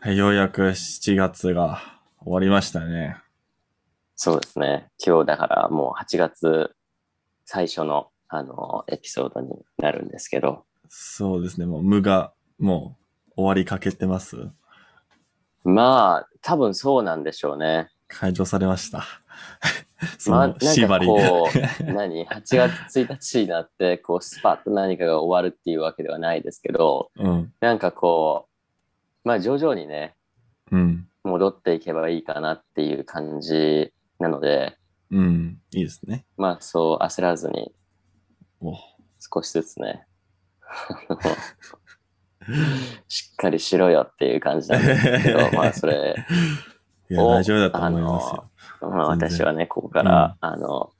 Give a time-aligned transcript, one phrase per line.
[0.00, 1.82] はい、ようやく7月が
[2.22, 3.16] 終わりましたね。
[4.14, 4.86] そうですね。
[5.04, 6.70] 今日だからもう8月
[7.44, 12.96] 最初のあのエピソードになるんですけど、そうですね、もう無がも
[13.30, 14.36] う終わりかけてます。
[15.64, 17.90] まあ多分そうなんでしょうね。
[18.06, 19.04] 解除されました。
[20.16, 21.12] そまあ、のなんか縛りが。
[21.28, 21.48] こ
[21.80, 27.52] う、何 ?8 月1日になって、こう、スパッと何かが終わるっていうわけではないですけど、うん。
[27.60, 28.47] なんかこう、
[29.28, 30.14] まあ徐々にね、
[30.72, 31.06] うん。
[31.22, 34.78] 戻っていけばいいかなっていう感じなので、
[35.10, 35.60] うん。
[35.70, 36.24] いいですね。
[36.38, 37.70] まあそう焦らずに
[38.62, 38.72] お
[39.20, 40.06] 少しずつね、
[43.06, 46.16] しっかりしろよっていう感じなんですけど、 まあそれ、
[47.10, 48.50] いや、お大丈夫だと思いますよ。
[48.80, 50.90] まあ全然私はね、ここから、あの、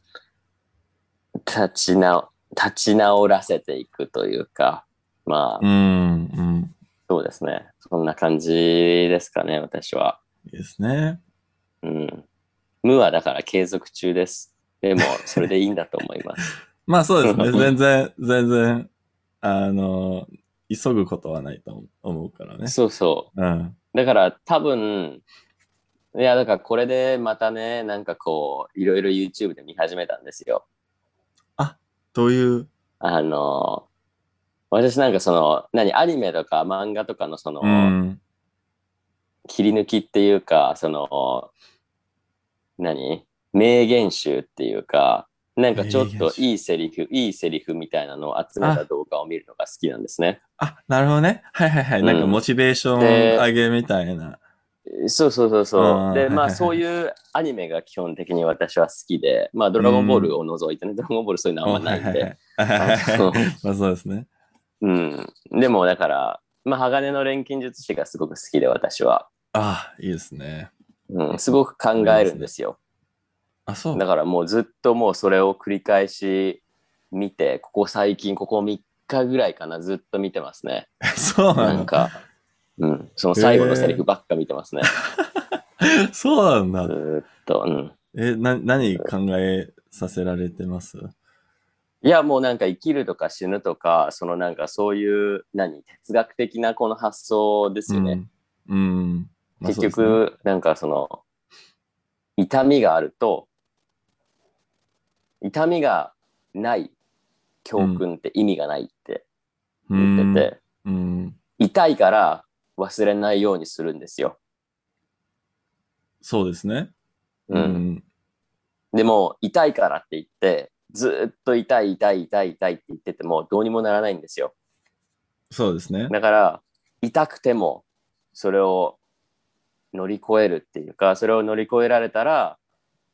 [1.46, 4.84] 立ち直、立ち直らせていくというか、
[5.24, 5.70] まあ、うん。
[5.70, 6.74] うん。
[7.18, 7.66] そうですね。
[7.80, 10.20] そんな感じですかね、私は。
[10.46, 11.20] いいですね。
[11.82, 12.24] うん。
[12.84, 14.54] 無はだから継続中です。
[14.80, 16.68] でも、それでいいんだと思います。
[16.86, 17.50] まあそうですね。
[17.58, 18.90] 全然、全然、
[19.40, 20.28] あの、
[20.68, 22.68] 急ぐことはないと思うからね。
[22.68, 23.42] そうそう。
[23.44, 23.76] うん。
[23.94, 25.20] だから多分、
[26.14, 30.66] いや、だからこれでまたね、なんかこう、いろいろ YouTube で見始めたんですよ。
[32.14, 32.68] どういう、
[33.00, 33.87] あの、
[34.70, 38.20] 私なんかその、何、アニメとか漫画とかのその、うん。
[39.48, 41.50] 切り抜きっていうか、その、
[42.78, 50.40] 何名言集っていうか、なんかちょっといいセリフ、いいセリフみたいなのを集めた動画を見るのが好きなんですね。
[50.58, 51.42] あ、なるほどね。
[51.52, 52.02] はいはいはい。
[52.04, 54.38] なんかうんモチベーションで上げみたいな。
[55.06, 56.14] そうそうそうあそう。
[56.14, 62.36] で、まあそういうアニメが基本的に私は好きで、まあドラゴンボールを除いてね、ドラゴンボールそういうのはあんまないんで。
[62.56, 64.26] まあそうですね。
[64.80, 65.32] うん。
[65.50, 69.28] でもだから、まあ鋼の錬金術師がすごく好きで私は。
[69.52, 70.70] あいいですね。
[71.10, 72.78] うん、すごく考えるんですよ。
[73.64, 73.98] あ、そう。
[73.98, 76.62] だからもうずっともうそれを繰り返し
[77.10, 80.88] 見て、ここ最近、ここ3日ぐらいかな、ずっと見てますね。
[81.16, 81.74] そうなの？
[81.74, 82.10] なんか、
[82.78, 84.82] うん、その最後のセリフばっか見てますね。
[86.12, 86.92] そうなんだず。
[86.92, 87.92] ーっと、うん。
[88.16, 90.98] え、な、何考えさせられてます？
[92.02, 98.24] いや、もうなんか生きるとか死ぬとか、そのなんかそういう、何、哲学的なこの発想ですよね。
[98.68, 98.78] うん。
[98.78, 99.30] うん。
[99.58, 101.22] まあ結そうですね局、なんかその、
[102.36, 103.48] 痛みがあると、
[105.42, 106.12] 痛みが
[106.54, 106.92] ない
[107.64, 109.26] 教訓って意味がないって
[109.90, 111.36] 言ってて、うん。
[111.58, 112.44] 痛いから
[112.76, 114.38] 忘れないようにするんですよ。
[116.20, 116.90] そうですね。
[117.48, 118.04] うん。
[118.92, 124.54] でも、痛いからって言って、ずーっと痛い痛い痛い痛いって言っててもどうにもならないんですよ。
[125.50, 126.08] そうですね。
[126.10, 126.62] だから、
[127.02, 127.84] 痛くても
[128.32, 128.98] それを
[129.94, 132.58] 乗り越えるっていうか、それを乗り越えられたら、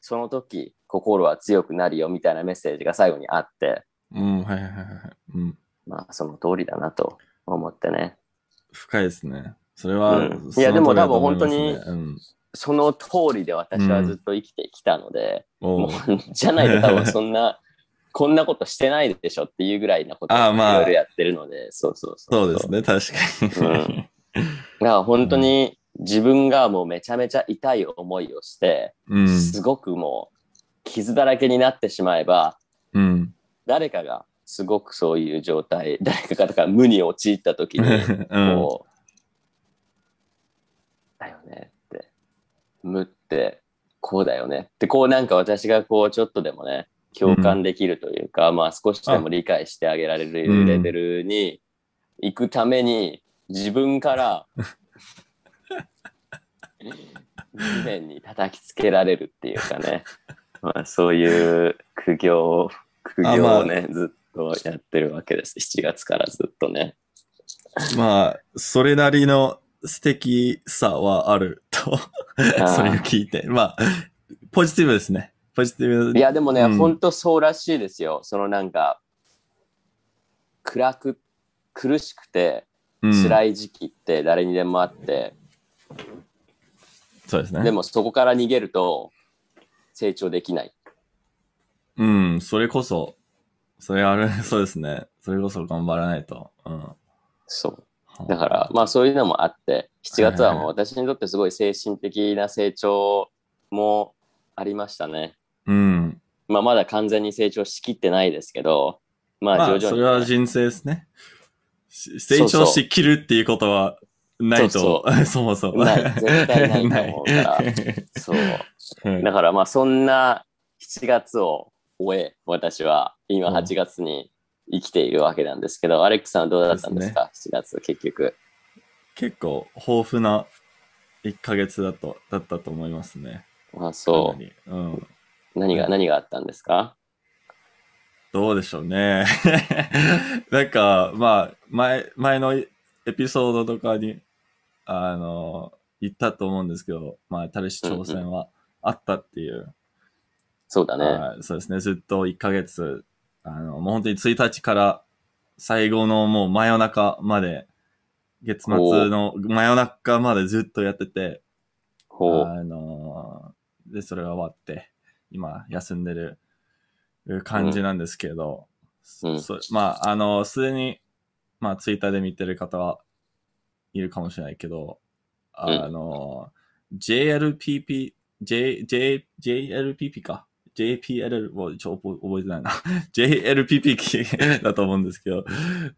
[0.01, 5.17] その時、心は強くなるよみたいなメッセージが最後にあって、うん、はいはいはいはい。
[5.35, 5.59] うん。
[5.87, 8.17] まあ、その通りだなと思ってね。
[8.73, 9.55] 深いですね。
[9.77, 12.19] それは、うんいやでも多分いますねうん。
[12.55, 15.91] その通りで私はずっと生きてきたので、もおうう
[16.33, 17.61] じゃないと多分そんな、
[18.15, 22.49] こんなことしてないでしょっていうぐらいなことをいあまあろいろやってるので、そうそうそう。
[22.49, 23.69] そうですね、確かに。
[23.69, 24.49] うんだか
[24.81, 29.29] ら本当に自分がもうめちゃめちゃ痛い思いをして、うん。
[29.29, 30.39] すごくもう
[30.85, 32.57] 傷だらけになってしまえば、
[32.93, 33.35] うん。
[33.67, 37.89] 誰かがすごくそういう状態、誰かがだから無に陥った時に、
[38.31, 38.57] うん。
[38.57, 38.89] こう、
[41.19, 42.11] だよねって、
[42.85, 43.61] 無って
[44.01, 46.87] こうだよねって、こうなんか私がこうちょっとでもね、
[47.19, 51.61] 共感できるというか、まあ少しでも理解してあげられるレベルに
[52.19, 54.47] 行くために、自分から
[57.55, 60.05] 地面に叩きつけられるっていうかね、
[60.63, 62.71] まあそういう苦行、
[63.03, 65.59] 苦行をね、ずっとやってるわけです。
[65.59, 66.97] 7月からずっとね。
[67.97, 71.99] まあ、それなりの素敵さはあると、
[72.75, 73.45] それを聞いて。
[73.47, 73.77] まあ、
[74.53, 75.34] ポジティブですね。
[75.55, 76.19] ポジティブ。
[76.19, 78.21] いや、でもね、うんほんとそうらしいですよ。
[78.23, 79.01] そのなんか、
[80.63, 81.21] 暗く、
[81.73, 82.67] 苦しくて、
[83.03, 85.35] うん辛い時期って誰にでもあって、
[87.27, 87.63] そうですね。
[87.63, 89.11] でもそこから逃げると
[89.93, 90.75] 成長できない。
[91.97, 93.17] うん、それこそ、
[93.79, 95.07] それある、 そうですね。
[95.21, 96.51] それこそ頑張らないと。
[96.65, 96.97] うん。
[97.47, 98.27] そう。
[98.29, 103.31] だから、まあそういうのもあって、7月はもう私にとってすごい精神的な成長
[103.71, 104.15] も
[104.57, 105.35] ありましたね。
[105.67, 106.21] うん。
[106.49, 109.01] まあまだ完全に成長しきってないですけど、
[109.41, 111.07] まあまあ、徐々にね、それは人生ですね。
[111.89, 113.99] し成長しきるっていうことは
[114.39, 115.85] ないと、そ そもそも。
[115.85, 117.59] ない絶対ないと思うから
[118.21, 118.37] そう。
[118.37, 120.45] はいだからまあそんな
[120.81, 124.31] 7月を終え、私は今うん8月に
[124.71, 128.35] 生きているわけなんですけど、アレックさんはどうだったんですか ?7 月結局。
[129.15, 130.47] 結構豊富な
[131.25, 133.47] 1ヶ月だと、だったと思いますね。
[133.77, 135.07] あそかなりうん。
[135.55, 135.59] う。
[135.61, 136.97] 何が、何があったんですか？
[138.33, 139.25] どうでしょうね。
[140.51, 142.67] なんか、まあ、前、前のエ
[143.17, 144.21] ピソードとかに、
[144.87, 148.49] あの、言ったと思うんですけど、まあ、タレシ挑戦は
[148.83, 149.73] あったっていう。
[150.67, 151.05] そうだね。
[151.05, 151.79] はいそうですね。
[151.79, 153.05] ずっと1ヶ月、
[153.45, 155.03] あの、もう本当に1日から
[155.57, 157.69] 最後のもう真夜中まで、
[158.43, 161.41] 月末の真夜中までずっとやってて。
[162.45, 163.55] あの
[163.87, 164.91] で、それが終わって、
[165.35, 166.39] 今、休んでる
[167.43, 168.67] 感じなんですけど、
[169.23, 171.01] うんそまあ、あの、すでに、
[171.61, 173.01] まあ、ツイッターで見てる方は
[173.93, 174.99] いるかもしれないけど、
[175.53, 176.51] あの、
[176.97, 180.47] JLPP、J、J、JLPP か。
[180.77, 182.71] JPL をちょ覚覚えてないな。
[183.15, 184.25] JLPP 機
[184.63, 185.45] だと思うんですけど、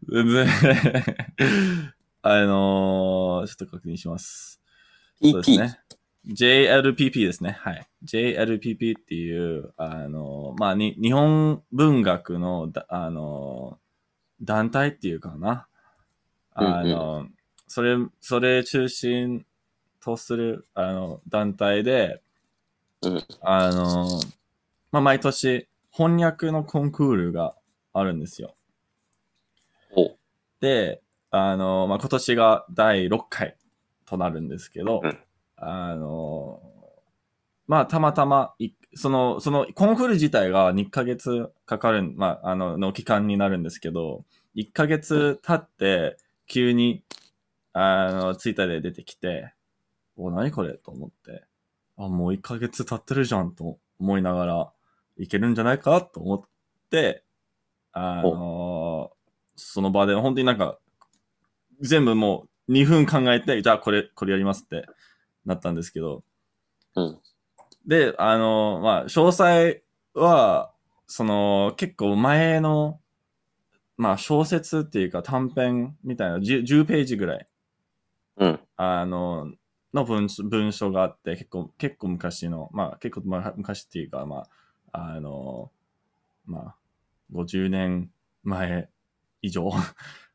[0.07, 0.47] 全然、
[2.21, 4.61] あのちょっと確認します。
[5.21, 5.59] そうです PP。
[5.59, 5.79] ね。
[6.27, 7.57] JLPP ですね。
[7.61, 7.87] はい。
[8.03, 13.79] JLPP っていう、あの、まあ、に、日本文学のだ、あの、
[14.41, 15.67] 団体っていうかな。
[16.53, 17.27] あの、
[17.67, 19.45] それ、それ中心
[20.01, 22.21] とする、あの、団体で、
[23.01, 24.07] うんあの、
[24.91, 27.55] まあ、毎年、翻訳のコンクールが
[27.93, 28.55] あるんですよ。
[30.59, 31.01] で、
[31.31, 33.55] あの、まあ、今年が第6回
[34.05, 35.19] となるんですけど、うん
[35.57, 36.61] あの、
[37.67, 44.23] まあ、たまたまい、その、その、コンクール自体が2ヶ月かかる、まあ、あの、の期間になるんですけど、
[44.55, 46.17] 1ヶ月経って、
[46.47, 47.03] 急に、
[47.73, 49.53] あの、ツイッターで出てきて、
[50.15, 51.43] お、何これと思って、
[51.97, 54.71] あ、もう1ヶ月経ってるじゃんと思いながら、
[55.17, 56.41] いけるんじゃないかと思っ
[56.89, 57.23] て、
[57.91, 59.11] あの、
[59.55, 60.77] その場で、本当になんか、
[61.81, 64.85] 全部もう2分考えて、じゃあこれ、これやりますって
[65.47, 66.23] なったんですけど、
[66.95, 67.19] うん。
[67.87, 69.81] で、あの、まあ、詳細
[70.13, 70.71] は、
[71.07, 72.99] その、結構前の、
[73.95, 77.47] まあ、小説っていうか短編みたいな 10, 10ページぐらい、
[78.37, 78.59] うん。
[78.75, 79.51] あの、
[79.93, 84.43] の文章文章があって、結構、結構昔の、まあ、結構、まあ、昔っていうか、ま
[84.91, 85.71] あ、あの、
[86.45, 86.75] まあ、
[87.33, 88.11] 50年
[88.43, 88.89] 前
[89.41, 89.69] 以上、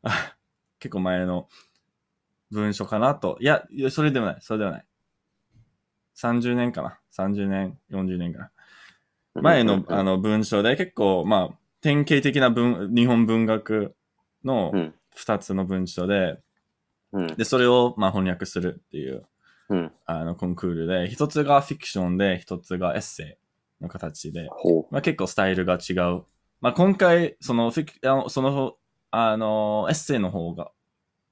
[0.03, 0.37] あ
[0.81, 1.49] 結構前の
[2.51, 3.37] 文章かなと。
[3.41, 4.87] いや、いやそれではない、それではない。
[6.17, 6.99] 30年かな。
[7.17, 8.51] 30年、40年かな。
[9.35, 13.95] 前のあの文章で結構、まあ、典型的な文日本文学
[14.45, 14.95] のうん。
[15.17, 16.39] 2つの文章で、
[17.13, 17.27] うん。
[17.37, 19.27] で、それをまあ翻訳するっていう
[19.69, 19.93] うん。
[20.07, 23.39] あのコンクールで、一つがフィクションで、一つがエッセ
[23.81, 26.25] イの形で、ほまあ、結構スタイルが違う。
[26.61, 28.77] まあ、今回、そのフィク、その、
[29.11, 30.71] あの、エッセイの方が、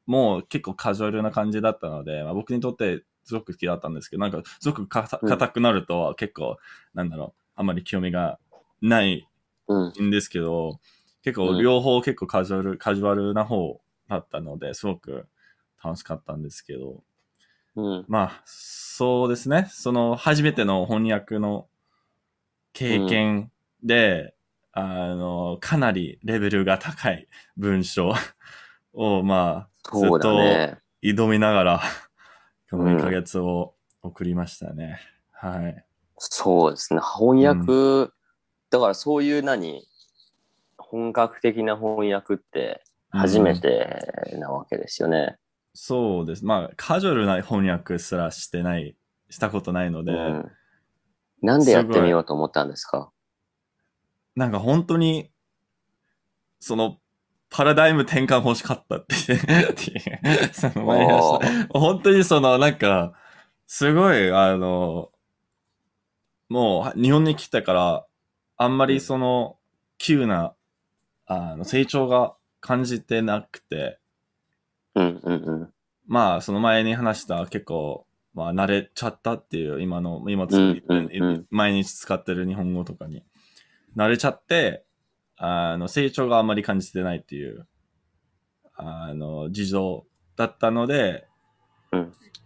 [0.06, 6.58] もう結構カジュアルな感じだったので、まあ、僕にとってすごく好きだったんですけど、なんか、すごく硬くなると、結構、
[6.94, 8.38] なんだろう、あんまり興味が
[8.82, 9.26] ない
[9.68, 9.74] う。
[9.74, 10.06] うん。
[10.06, 10.80] んですけど、
[11.22, 15.26] 結構うん両方結構カジュアル、カジュアルな方だったので、すごく
[15.82, 17.02] 楽しかったんですけど、
[17.76, 18.04] うん。
[18.08, 19.68] まあ、そうですね。
[19.70, 21.68] その初めての翻訳の
[22.72, 24.34] 経験で、
[24.72, 24.84] あ
[25.14, 28.12] の、かなりレベルが高い文章
[28.92, 30.78] を、まあ、ずっとね。
[31.02, 31.82] 挑みながら、
[32.70, 35.00] この1ヶ月を送りましたね。
[35.32, 35.84] はい。
[36.18, 37.00] そうですね。
[37.00, 38.12] 翻訳、
[38.70, 39.84] だからそういう何
[40.78, 45.36] 本格的な翻訳って初めてなわけですよね。
[45.74, 46.44] そうです。
[46.44, 48.96] まあ、カジュアルな翻訳すらしてない、
[49.28, 50.52] したことないので、うん。
[51.42, 53.10] なんでやってみようと思ったんですか？
[54.36, 55.32] なんか本当に、
[56.60, 56.99] その、
[57.50, 59.14] パラダイム転換欲しかったって
[60.52, 61.06] その前
[61.70, 63.12] 本当にその、なんか、
[63.66, 65.10] すごい、あの、
[66.48, 68.06] もう、日本に来てから、
[68.56, 69.58] あんまりその、
[69.98, 70.54] 急な、
[71.26, 73.98] あの、成長が感じてなくて、
[74.94, 75.72] うんうんうん。
[76.06, 81.46] まあ、その前に話した結構、まあ、慣れちゃったっていう、今の、今つ、うんうんうん。
[81.50, 83.24] 毎日使ってる日本語とかに、
[83.96, 84.84] 慣れちゃって、
[85.42, 87.66] あの、成長があんまり感じてないっていう、
[88.74, 90.06] あの、事情
[90.36, 91.26] だったので、
[91.92, 92.00] うん。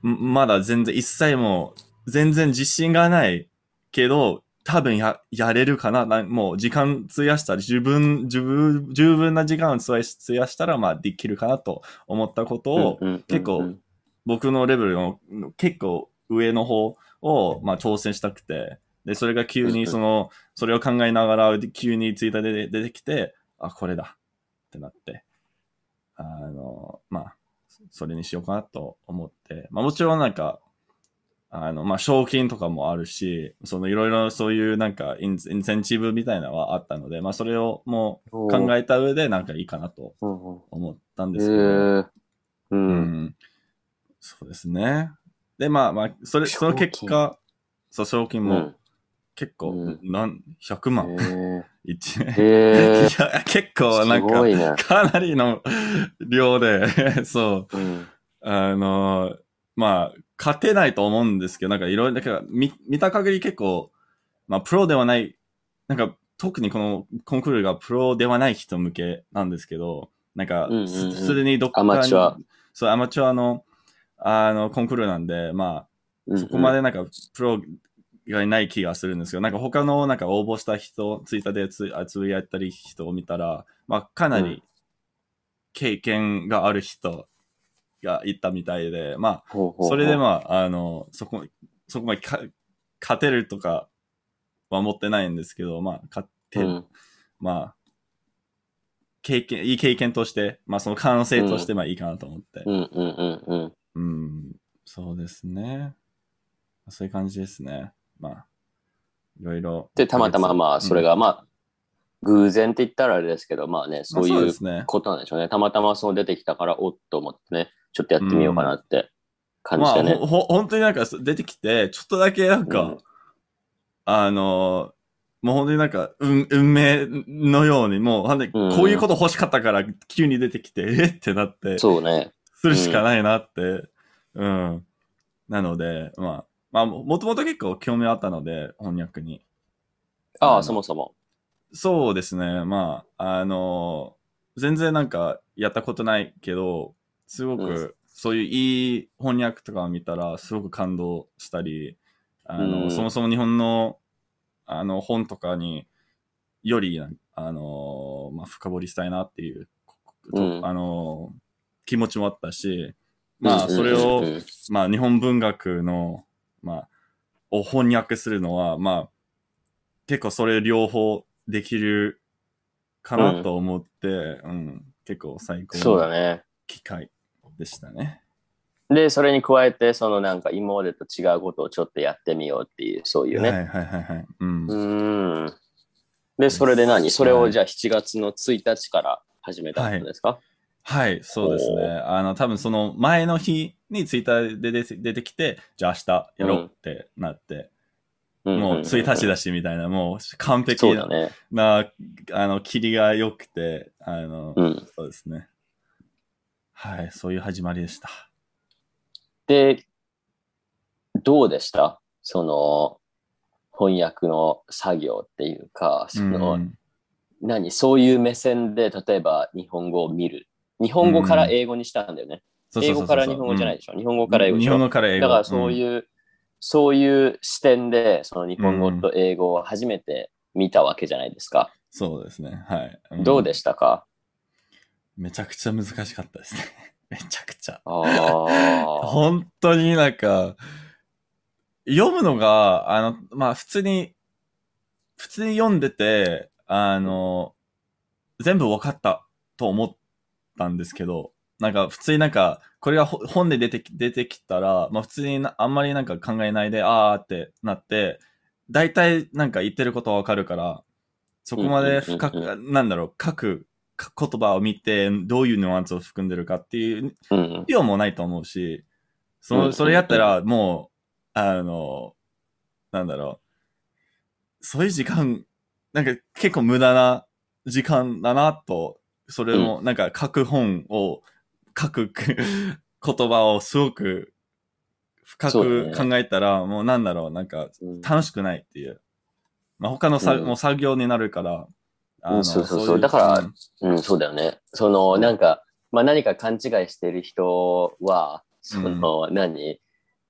[0.08, 0.32] ん。
[0.32, 1.74] まだ全然、一切も
[2.06, 3.48] う、全然自信がない
[3.90, 6.06] けど、多分や、やれるかな。
[6.06, 13.74] なもう時間費やしたり、十分、十分、十分な時間を費やしたら、まあ、できるかなと思ったことを、結構
[14.24, 15.18] 僕のレベルの
[15.56, 24.16] 結構上の方を、まあ、挑戦したくて、で、それが急にその、それを考えながら、急にツイッターで出てきて、あ、これだ。
[24.16, 25.24] ってなって、
[26.16, 27.36] あの、まあ、
[27.90, 30.60] それにしようかなと思って、まあもちろんなんか、
[31.50, 40.14] あの、まあ賞金とかもあるし、そのいろいろそういうなんかインインセンチブみたいなのはあったので、まあそれをもう考えた上でなんかいいかなと
[40.70, 42.02] 思ったんへですけど、ー。
[42.02, 42.10] う。
[42.70, 43.24] うん。
[43.26, 43.36] ん、
[44.20, 45.10] そうですね。
[45.58, 47.38] で、まあまあ、それ、その結果、
[47.90, 48.76] そう、賞金もうん
[49.34, 54.74] 結構、うんなん、100万、へ 一ーへ いや、結構なんかすご、いね。
[54.78, 55.62] かなりの
[56.20, 56.86] 量で、
[57.24, 58.06] そう、うん。
[58.42, 59.36] あの、
[59.76, 63.90] まあ、勝てないと思うんですけど、なんかいろいろ、なんか見見た限り結構、
[64.46, 65.36] まあ、プロではない、
[65.88, 72.36] なんか、特にこのコンクールがプロではない人向けなんですけど、なんかうんうんうん、すすでにどっかにアマチュア。
[72.72, 73.64] そう、アマチュアの、
[74.18, 75.86] あの、コンクールなんで、ま
[76.28, 76.78] あ、そこまで。
[76.78, 77.60] でなんか、プロ
[78.28, 84.62] がいない気がするんですけど、なんか他のなんか応募した人、ツイッターでつあつぶやいたり人を見たら、まあ、かなうんり
[85.72, 87.28] 経験がある人
[88.02, 89.44] がいたみたいで、まあ、
[89.80, 91.44] それでまあ、あの、そこ、
[91.88, 92.40] そこまでか
[93.00, 93.88] 勝てるとか
[94.70, 96.84] は持ってないんですけど、まあ、勝てる、うん
[97.40, 97.74] まあ、
[99.24, 102.62] 経験、いい経験として、まあその可能性としてまあいいかなと思って。
[102.66, 103.72] うんうんうんうん。
[103.94, 105.94] うん、そうですね。
[106.90, 107.92] そういう感じですね。
[108.20, 108.46] まあ、
[109.40, 109.90] いろいろ。
[109.94, 111.46] で、たまたままあ、それがまあ、
[112.22, 114.84] 偶然って言ったらあれですけど、まあね、そういう。
[114.86, 115.48] ことなんでしょうね。
[115.48, 119.10] たまたまそう出てきたから、おっと思ってね、ちょっとやってみようかなって
[119.62, 120.16] 感まあ、じでね。
[120.16, 122.98] ほ、ほ本当になんか出てきて、ちょっとだけなんか、うん
[124.06, 124.92] あの、
[125.42, 132.32] もう本当になんか、運、運命のように、もう、ほんで、こうんういうこと欲しかったから、急に出てきて、えってなって、そうね。
[132.54, 133.84] するしかないなって、
[134.34, 134.86] うん。
[135.48, 139.46] なので、まあ、まあ、もともと結構興味あったので、翻訳に。
[140.40, 141.14] ああ、そもそも。
[141.72, 142.64] そうですね。
[142.64, 144.16] まあ、あの、
[144.56, 146.96] 全然なんかやったことないけど、
[147.28, 151.96] すごく、うんそういういい翻訳とかを見たら、すごく感動したり、
[152.44, 153.98] あの、うんそもそも日本の、
[154.66, 155.88] あの、本とかに
[156.62, 159.68] より、あの、まあ、深掘りしたいなっていう、
[160.32, 161.32] とうんあの、
[161.86, 162.94] 気持ちもあったし、
[163.40, 164.22] まあ、それを、
[164.70, 166.24] まあ、日本文学の、
[166.64, 166.88] まあ、
[167.50, 169.10] を翻訳するのは、まあ、
[170.06, 172.20] 結構それ両方できる
[173.02, 176.42] かなと思って、うん、結構最高のそうだね。
[176.66, 177.10] 機会
[177.58, 178.22] でしたね。
[178.90, 183.50] で、それに加えて、そのなんか今までと違うことをちょっとやってみようっていう、そういうね。
[183.50, 184.26] はいはいはいはい。
[184.40, 184.66] うん。
[184.66, 185.54] うーん。
[186.36, 187.10] で、それで何？
[187.10, 190.38] それをじゃあ7月の1日から始めたんですか、はい、
[191.22, 191.82] そうですね。
[192.04, 197.54] あの、多分その前の日にツイッターで出てきて、じゃあ明日やろうってなって、
[198.44, 201.30] うんもう1日だしみたいな、もう完璧そうだね。
[201.50, 201.90] な、
[202.32, 204.86] あの、霧が良くて、あの、うん。
[204.94, 205.48] そうですね。
[206.74, 208.10] はい、そういう始まりでした。
[209.46, 209.86] で、
[211.22, 212.00] どうでした？
[212.22, 213.00] その、
[213.72, 216.78] 翻訳の作業っていうか、その、うん
[217.40, 217.70] 何？
[217.70, 220.46] そういう目線で、例えば日本語を見る。
[220.80, 222.42] 日本語から英語にしたんだよね。
[222.82, 223.92] 英語から日本語じゃないでしょ。
[223.96, 225.26] 日本語から英語しょ本語から英語。
[225.26, 226.08] だからそうういう、
[226.60, 231.70] そういう視点で、その日本語と英語を初めて見たわけじゃないですか。
[231.72, 232.64] んそうですね。
[232.66, 233.20] はい。
[233.20, 234.06] んどうでしたか？
[235.16, 236.60] めちゃくちゃ難しかったですね。
[237.10, 237.80] めちゃくちゃ。
[237.84, 239.06] ああ。
[239.06, 240.56] 本当になんか、
[241.88, 244.14] 読むのが、あの、まあ普通に、
[245.16, 247.54] 普通に読んでて、あの、
[248.40, 249.24] 全部分かった
[249.56, 249.96] と思っ
[250.56, 258.18] たんですけど、なんか普通になんか、これがほ本で出てき出てきたら、まあ普通になあんまりなんか考えないで、あーってなって、
[258.70, 260.82] 大体なんか言ってることはわかるから、
[261.44, 267.48] そこまで深く、うんうんなんだろう、書く言葉を見て、どういうニュアンスを含んでるかっていううん。
[267.60, 268.84] 必要もないと思うし、
[269.40, 270.90] そうんの、それやったらも
[271.34, 272.14] う、あの、
[272.92, 273.40] なんだろ
[274.60, 275.44] う、そういう時間、
[275.92, 277.26] なんか結構無駄な
[277.66, 281.22] 時間だなと、それも、なんか書く本を、
[281.78, 282.12] 書く
[283.04, 284.32] 言葉をすごく
[285.24, 288.00] 深く考えたら、もうなんだろう、なんかうん。
[288.00, 289.00] 楽しくないっていう。
[289.78, 290.44] まあ他のさ、うん。
[290.44, 291.66] もう作業になるから、
[292.22, 293.00] あうんそうそうそう。
[293.00, 293.18] だか
[293.80, 294.60] らうん、そうだよね。
[294.66, 299.80] その、なんか、まあ何か勘違いしてる人は、その、何？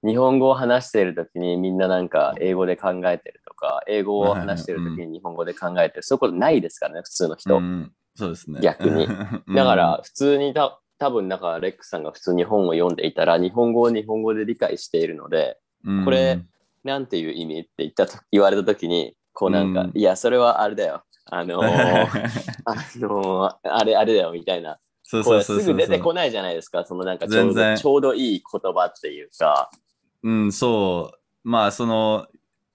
[0.07, 7.57] 日本語を話しているときにみんななんか英語で考えてるとか、英語を話しているときに日本語で考えてる、そういうことないですからね、普通の人。
[7.57, 8.61] うん、そうですね。
[8.61, 9.07] 逆に。
[9.47, 9.55] うん。
[9.55, 16.05] だから、普通にた多分なんかレックさんが普通に本を読んでいたら日本語を日本語で理解しているのでうん。
[16.05, 16.41] これ
[16.85, 19.93] なんていう意味って言ったと言われた時にこうなんか、うん。
[19.95, 21.03] いやそれはあれだよ。
[21.27, 21.67] あのー
[22.65, 24.79] あのーあれあれだよみたいな。
[25.03, 26.85] そうそうそうすぐ出てこないじゃないですか。
[26.85, 29.71] そのなんかちょうどちょうどいい言葉っていうか。
[30.23, 31.19] うん、そう。
[31.45, 32.27] まあ、その、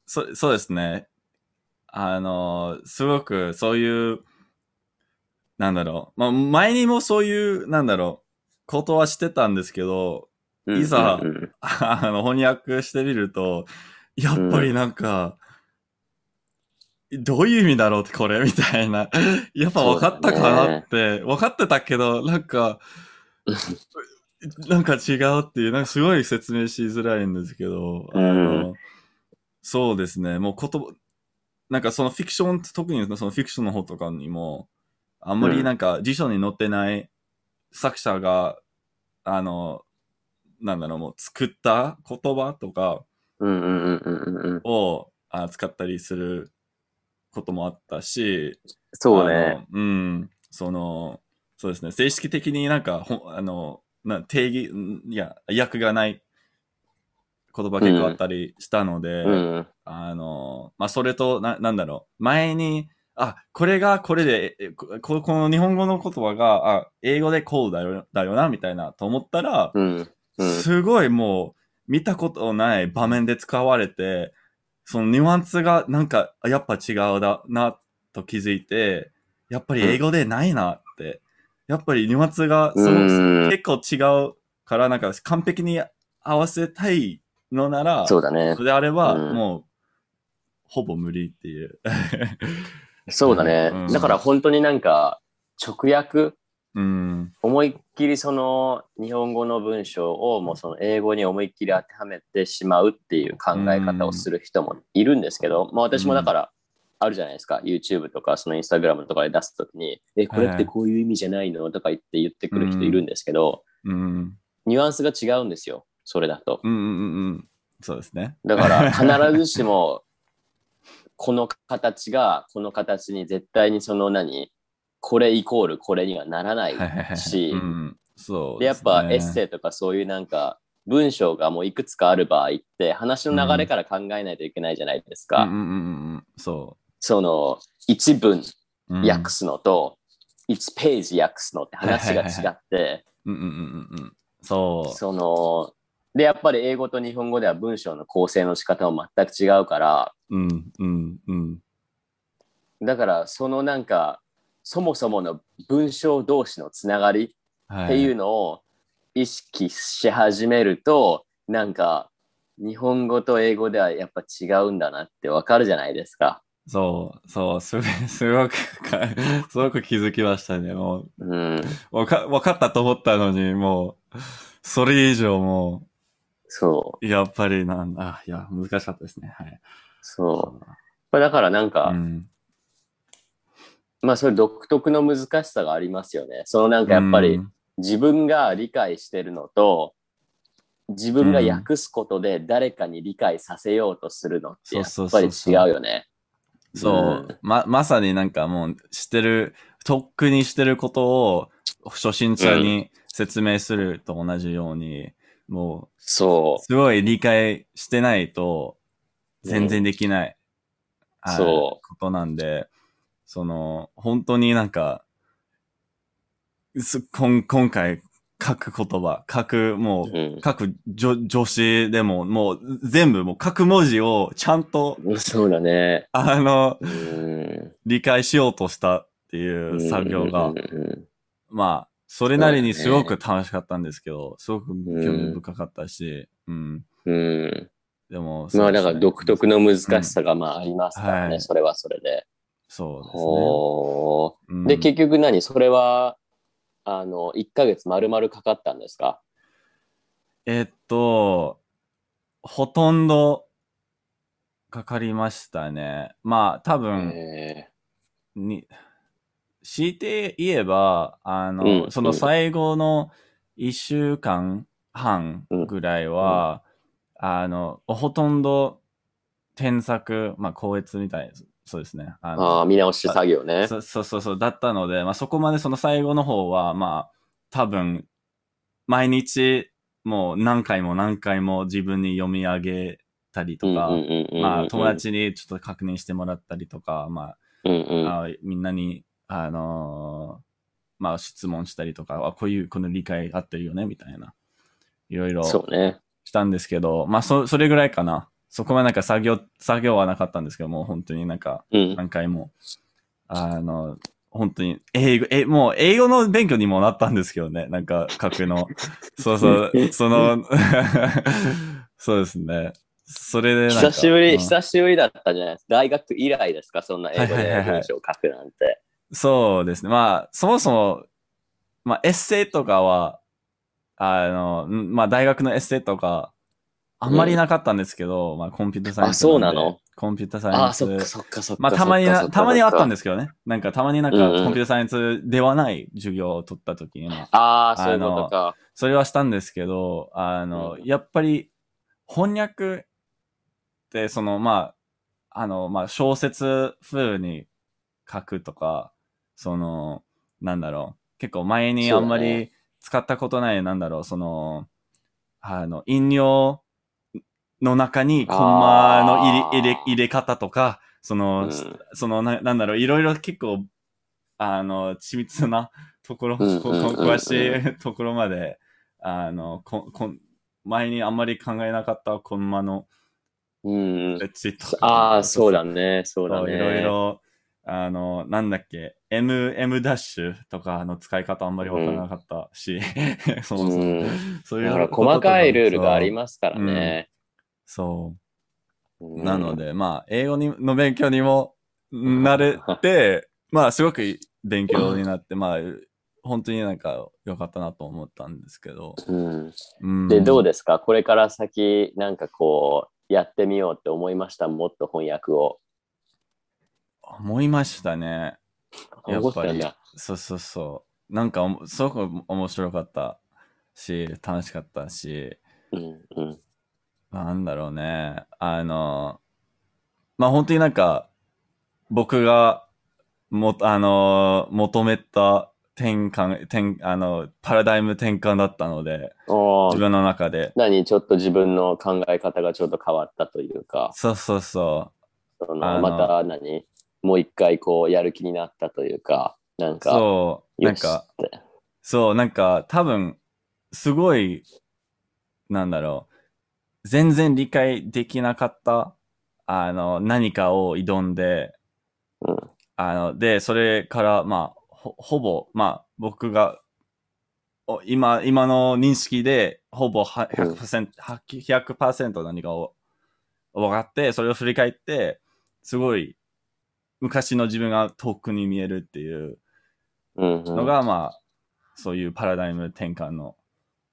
[0.06, 1.08] そそうですね。
[1.88, 4.20] あの、すごくそういう、
[5.60, 6.20] なんだろう。
[6.20, 8.26] まあ、前にもそういう、なんだろう、
[8.66, 10.30] ことはしてたんですけど、
[10.66, 11.36] いざうんうん。
[11.36, 13.66] うんあの、翻訳してみると、
[14.16, 15.38] やっぱりなんか、
[17.12, 19.10] どういう意味だろうってこれみたいな。
[19.54, 22.80] やっぱ分かったかなって、分かってたけど、なんか、
[24.70, 28.76] なんか違うっていう、なんかすごい説明しづらいんですけど、あの、
[29.62, 30.94] そうですね、もう言葉、
[31.70, 34.70] なんかそのフィクション、特にそのフィクションの方とかにも、
[35.22, 37.10] あんまりなんか辞書に載ってない
[37.72, 38.58] 作者が、
[39.24, 39.82] あの、
[40.62, 43.04] なんだろう、もう作った言葉とか
[43.40, 46.52] うんうんうんうんうんうんをあ使ったりする
[47.32, 48.60] こともあったし、
[48.94, 49.36] そうね。
[49.36, 50.30] あのうん。
[50.52, 51.20] その、
[51.58, 51.92] そうですね。
[51.92, 56.22] 正式的になんか、ほあの、な定義、んいや、訳がない
[57.56, 62.24] 言葉結構あったりしたので、うんあの、まあ、それと、な、なんだろう。
[62.24, 62.90] 前に、
[63.22, 71.54] あ、これがこれで、えこここの日本語の言葉が、あ、英語でこうだよ、だよな、みたいな、と思ったら、うんうんすごいも
[71.88, 74.34] う、見たことない場面で使われて、
[74.86, 77.78] そのニュアンスがなんか、あやっぱ違うだな、
[78.14, 79.12] と気づいて、
[79.50, 81.22] やっぱり英語でないなって。
[81.68, 83.98] やっぱりニュアンスがその、うん結構違
[84.30, 85.82] うから、なんか完璧に
[86.22, 87.20] 合わせたい
[87.52, 88.60] のなら、そうだねそ。
[88.60, 89.64] れであれば、うんもう、
[90.70, 91.80] ほぼ無理っていう。
[93.10, 93.88] そうだねうん。
[93.88, 95.20] だから本当になんか
[95.66, 96.34] 直訳
[96.76, 97.34] うん。
[97.42, 106.52] 思いっきりその日本語の文章をもうその英語に思いっきり当てはめてしまうっていう考え方をする人もいるんですけど、まあ私もだから
[107.00, 114.38] あるじゃないですか、YouTube とかその Instagram とかで出すときに、え、これってこういう意味じゃないのとか言って言ってくる人いるんですけど、うん。
[114.66, 116.60] ニュアンスが違うんですよ、それだと。
[116.64, 117.48] うんうんうんうん。
[117.82, 118.36] そうですね。
[118.46, 120.04] だから必ずしも
[121.22, 124.54] この形がこの形に絶対にその何
[125.02, 127.18] これイコールこれにはならない。
[127.18, 135.44] しうん、そうでやっぱエッイセイとかそういうなんか文章がもういくつかある場合って話の流れから考えないといけないじゃないですか。
[135.44, 135.72] うんうんうんう
[136.20, 136.24] ん。
[136.38, 138.42] そその一文
[138.88, 139.98] 訳すのと
[140.50, 144.14] 1ページ訳すのって話が違ってうんうんうんうんうん。
[144.42, 144.98] そう。
[144.98, 145.74] その
[146.16, 151.58] でやっぱり英語と日本語では文章の構成の仕方も全く違うからうんうんうん。
[152.82, 154.22] だからそのなんか
[154.64, 157.36] そもそもの文章同士のつながり
[157.68, 158.62] はっていうのを
[159.16, 162.10] 意識し始めると、なんか
[162.58, 166.42] 日本語と英語ではやっぱ違うんだなってわかるじゃないですか。
[166.68, 168.52] そう、そう、すごすごく
[168.90, 169.08] か、
[169.50, 170.74] すごく気づきましたね。
[170.74, 174.18] もうん、う、わか、わかったと思ったのに、もう、
[174.62, 175.88] それ以上も
[176.50, 179.34] そう、う、やっぱりなんだ、いや、難しかったですね。
[179.38, 179.62] はい。
[180.02, 180.66] そう。
[181.12, 182.30] これだからなんか、うん。
[184.02, 186.44] まあそれ独特の難しさがありますよね。
[186.46, 189.94] そのなんかやっぱりうん自分が理解してるのと、
[190.90, 196.08] 自分が訳すことで誰かに理解させようとするのってやっぱり違うよね。
[196.76, 201.50] そう、うんま、まさになんかもう、してる、とっくにしてることを、
[201.86, 205.14] 初心者に説明すると同じように、
[205.50, 208.78] もう、そすごい理解してないと、
[209.44, 210.38] 全然できない、
[211.22, 212.68] あそうことなんで、
[213.26, 215.04] その、本当になんか、
[216.78, 218.02] す今今回
[218.42, 220.18] 書く言葉、書く、もう。
[220.18, 226.08] う、書く助助詞でも、もう全部、もう書く文字をちゃんと、うん、そうだね。
[226.14, 227.76] あの、うん。
[227.86, 231.06] 理解しようとしたっていう作業がうん、うんうん
[231.50, 234.68] まあ、それなりにすごく楽しかったんですけど、すごく
[235.06, 236.84] 興味深かったし、うん。
[237.06, 237.72] うん。
[238.10, 242.26] でも、まあだから独特の難しさがまあありますからね、はいそれはそれで。
[242.68, 243.04] そう
[244.58, 244.76] ですね。
[244.76, 245.40] で、結局何？
[245.44, 246.18] それは、
[246.84, 249.22] あの、1ヶ月丸々かかったんですか？
[250.48, 251.62] えっと、
[252.42, 253.46] ほとんど
[254.72, 256.16] かかりましたね。
[256.24, 257.70] まあ、多分、え
[258.36, 258.68] に、
[259.64, 263.12] 強いて言えば、あの、うんその最後の
[263.56, 266.64] 一週間半ぐらいは、
[267.20, 268.82] あの、ほとんど
[269.56, 271.46] 添削、まあ、校閲みたいです。
[271.66, 272.16] そうですね。
[272.22, 273.68] あああ、見直し作業ね。
[273.68, 277.12] そそうそうそう、だったので、まあ、そこまでその最後の方は、まあ、
[277.52, 278.08] 多分、
[278.88, 279.70] 毎日、
[280.04, 283.00] もう何回も何回も自分に読み上げ
[283.34, 283.92] たりとか、
[284.42, 290.44] まあ、友達にちょっと確認してもらったりとか、まあ、うんうんあみんなに、あのー
[291.02, 294.34] まあ、質問したりとか、あこういう、この理解合ってるよね、みたいな。
[295.08, 296.00] いろいろそうね。
[296.26, 298.28] したんですけど、まあ、そ、それぐらいかな。
[298.50, 301.96] そこはなんか作業、作業はなかったんですけども、本当になんか、うん。
[301.96, 302.52] 何回も、
[303.28, 303.98] あの、
[304.32, 308.68] 本当に、英語、え、もう英語の勉強にもなったんですけどね、なんか書くの。
[309.18, 310.44] そうそう、その、
[311.98, 312.74] そうですね。
[313.06, 313.70] それで。
[313.70, 315.76] 久しぶり、うん久しぶりだったじゃないですか。
[315.76, 316.82] 大学以来ですか？
[316.82, 318.82] そんな英語ではいはいはいはい文章を書くなんて。
[319.12, 319.90] そうですね。
[319.90, 321.04] まあ、そもそも、
[321.84, 323.20] まあ、エッセイとかは、
[323.98, 326.32] あの、んまあ、大学のエッセイとか、
[327.00, 329.18] あんまりなかったんですけど、まあ、コンピュータサイエンス。
[329.18, 329.78] あそうなの？
[329.96, 330.86] コンピュータサイエああ、ンス。
[330.86, 331.64] そっかそっかそっか。
[331.64, 333.30] まあ、たまにな、たまにあったんでですけどね。
[333.46, 338.56] なんか、たまになんか、うんうんコンピュータサイエンスではない授業を取った時に、まあ、ああ、そういうことか。
[338.76, 341.50] それはしたんですけど、あの、うんやっぱり、
[342.08, 342.80] 翻訳っ
[343.92, 344.74] て、その、ま
[345.32, 347.48] あ、あの、まあ、小説風に
[348.12, 348.92] 書くとか、
[349.40, 350.04] その、
[350.42, 354.68] なんだろう、結構前にあんまり使ったことない、なんだろう、その、
[355.40, 356.62] あの、引用
[357.62, 361.50] の中にコンマの入れ入れ入れ方とか、その、うん
[361.94, 363.64] そのな、なんだろう、いろいろ結構、
[364.38, 365.72] あの、緻密な
[366.04, 368.60] ところ、詳しいところまで、
[369.00, 370.12] あの、ここ
[370.66, 372.88] 前にあんまり考えなかったコンマの
[373.64, 374.20] うん。
[374.82, 376.04] ああ、そうだね。
[376.04, 376.56] そうだね。
[376.56, 377.22] いろいろ、
[377.72, 382.80] あの、なんだっけ、M、M ダッシュとかの使い方あんまりわからなかったし、
[383.44, 384.10] そもそもうん。
[384.44, 387.10] そういう細かいルールがありますからね。
[387.66, 388.10] そう。
[388.12, 388.30] うん
[389.24, 391.56] なので、まあ、英語にの勉強にも
[391.92, 395.60] なれて、 まあ、すごく勉強になって、まあ、
[396.22, 398.96] 本当になんか良かったなと思ったんですけど。
[400.10, 400.80] で、どうですか？
[400.80, 404.48] これから先、なんかこう、やってみようって思いました？
[404.48, 405.60] もっと翻訳を。
[407.18, 408.38] 思いましたね。
[409.08, 409.62] やっぱり。
[409.96, 411.14] そうそうそう。
[411.14, 413.20] なんかすごく面白かった
[413.74, 415.38] し、楽しかったし、
[415.72, 416.38] うんうん。
[417.12, 418.26] なんだろうね。
[418.38, 419.20] あの、
[420.18, 421.10] まあ本当になんか、
[421.90, 422.68] 僕が、
[423.32, 430.52] も、あの、求めた転換、転、あの、パラダイム転換だったので、自分の中で。
[430.56, 430.84] 何？
[430.84, 434.92] ちょっと自分の考え方がちょっと変わったというか、そうそうそ
[435.40, 436.66] そあののまた何？
[437.02, 439.80] もう一回こうやる気になったというか、なんう。
[439.80, 441.06] か、そう、なんか。
[441.82, 443.18] そう、なんか、多分、
[443.72, 444.44] すごい、
[445.50, 446.08] なんだろ
[446.84, 448.96] う、全然理解できなかった、
[449.46, 451.54] あの、何かを挑んで、
[452.22, 452.38] うん
[452.82, 456.62] あの、で、それから、まあ、ほ、ほぼ、まあ、僕が、
[457.68, 462.74] お今、今の認識で、ほぼは100%、は100%何かを
[463.54, 465.20] 分かって、それを振り返って、
[465.62, 466.16] すごい、
[467.02, 469.38] 昔の自分が遠くに見えるっていう
[470.16, 471.22] うんうんのが、まあ、
[471.76, 473.36] そういうパラダイム転換の。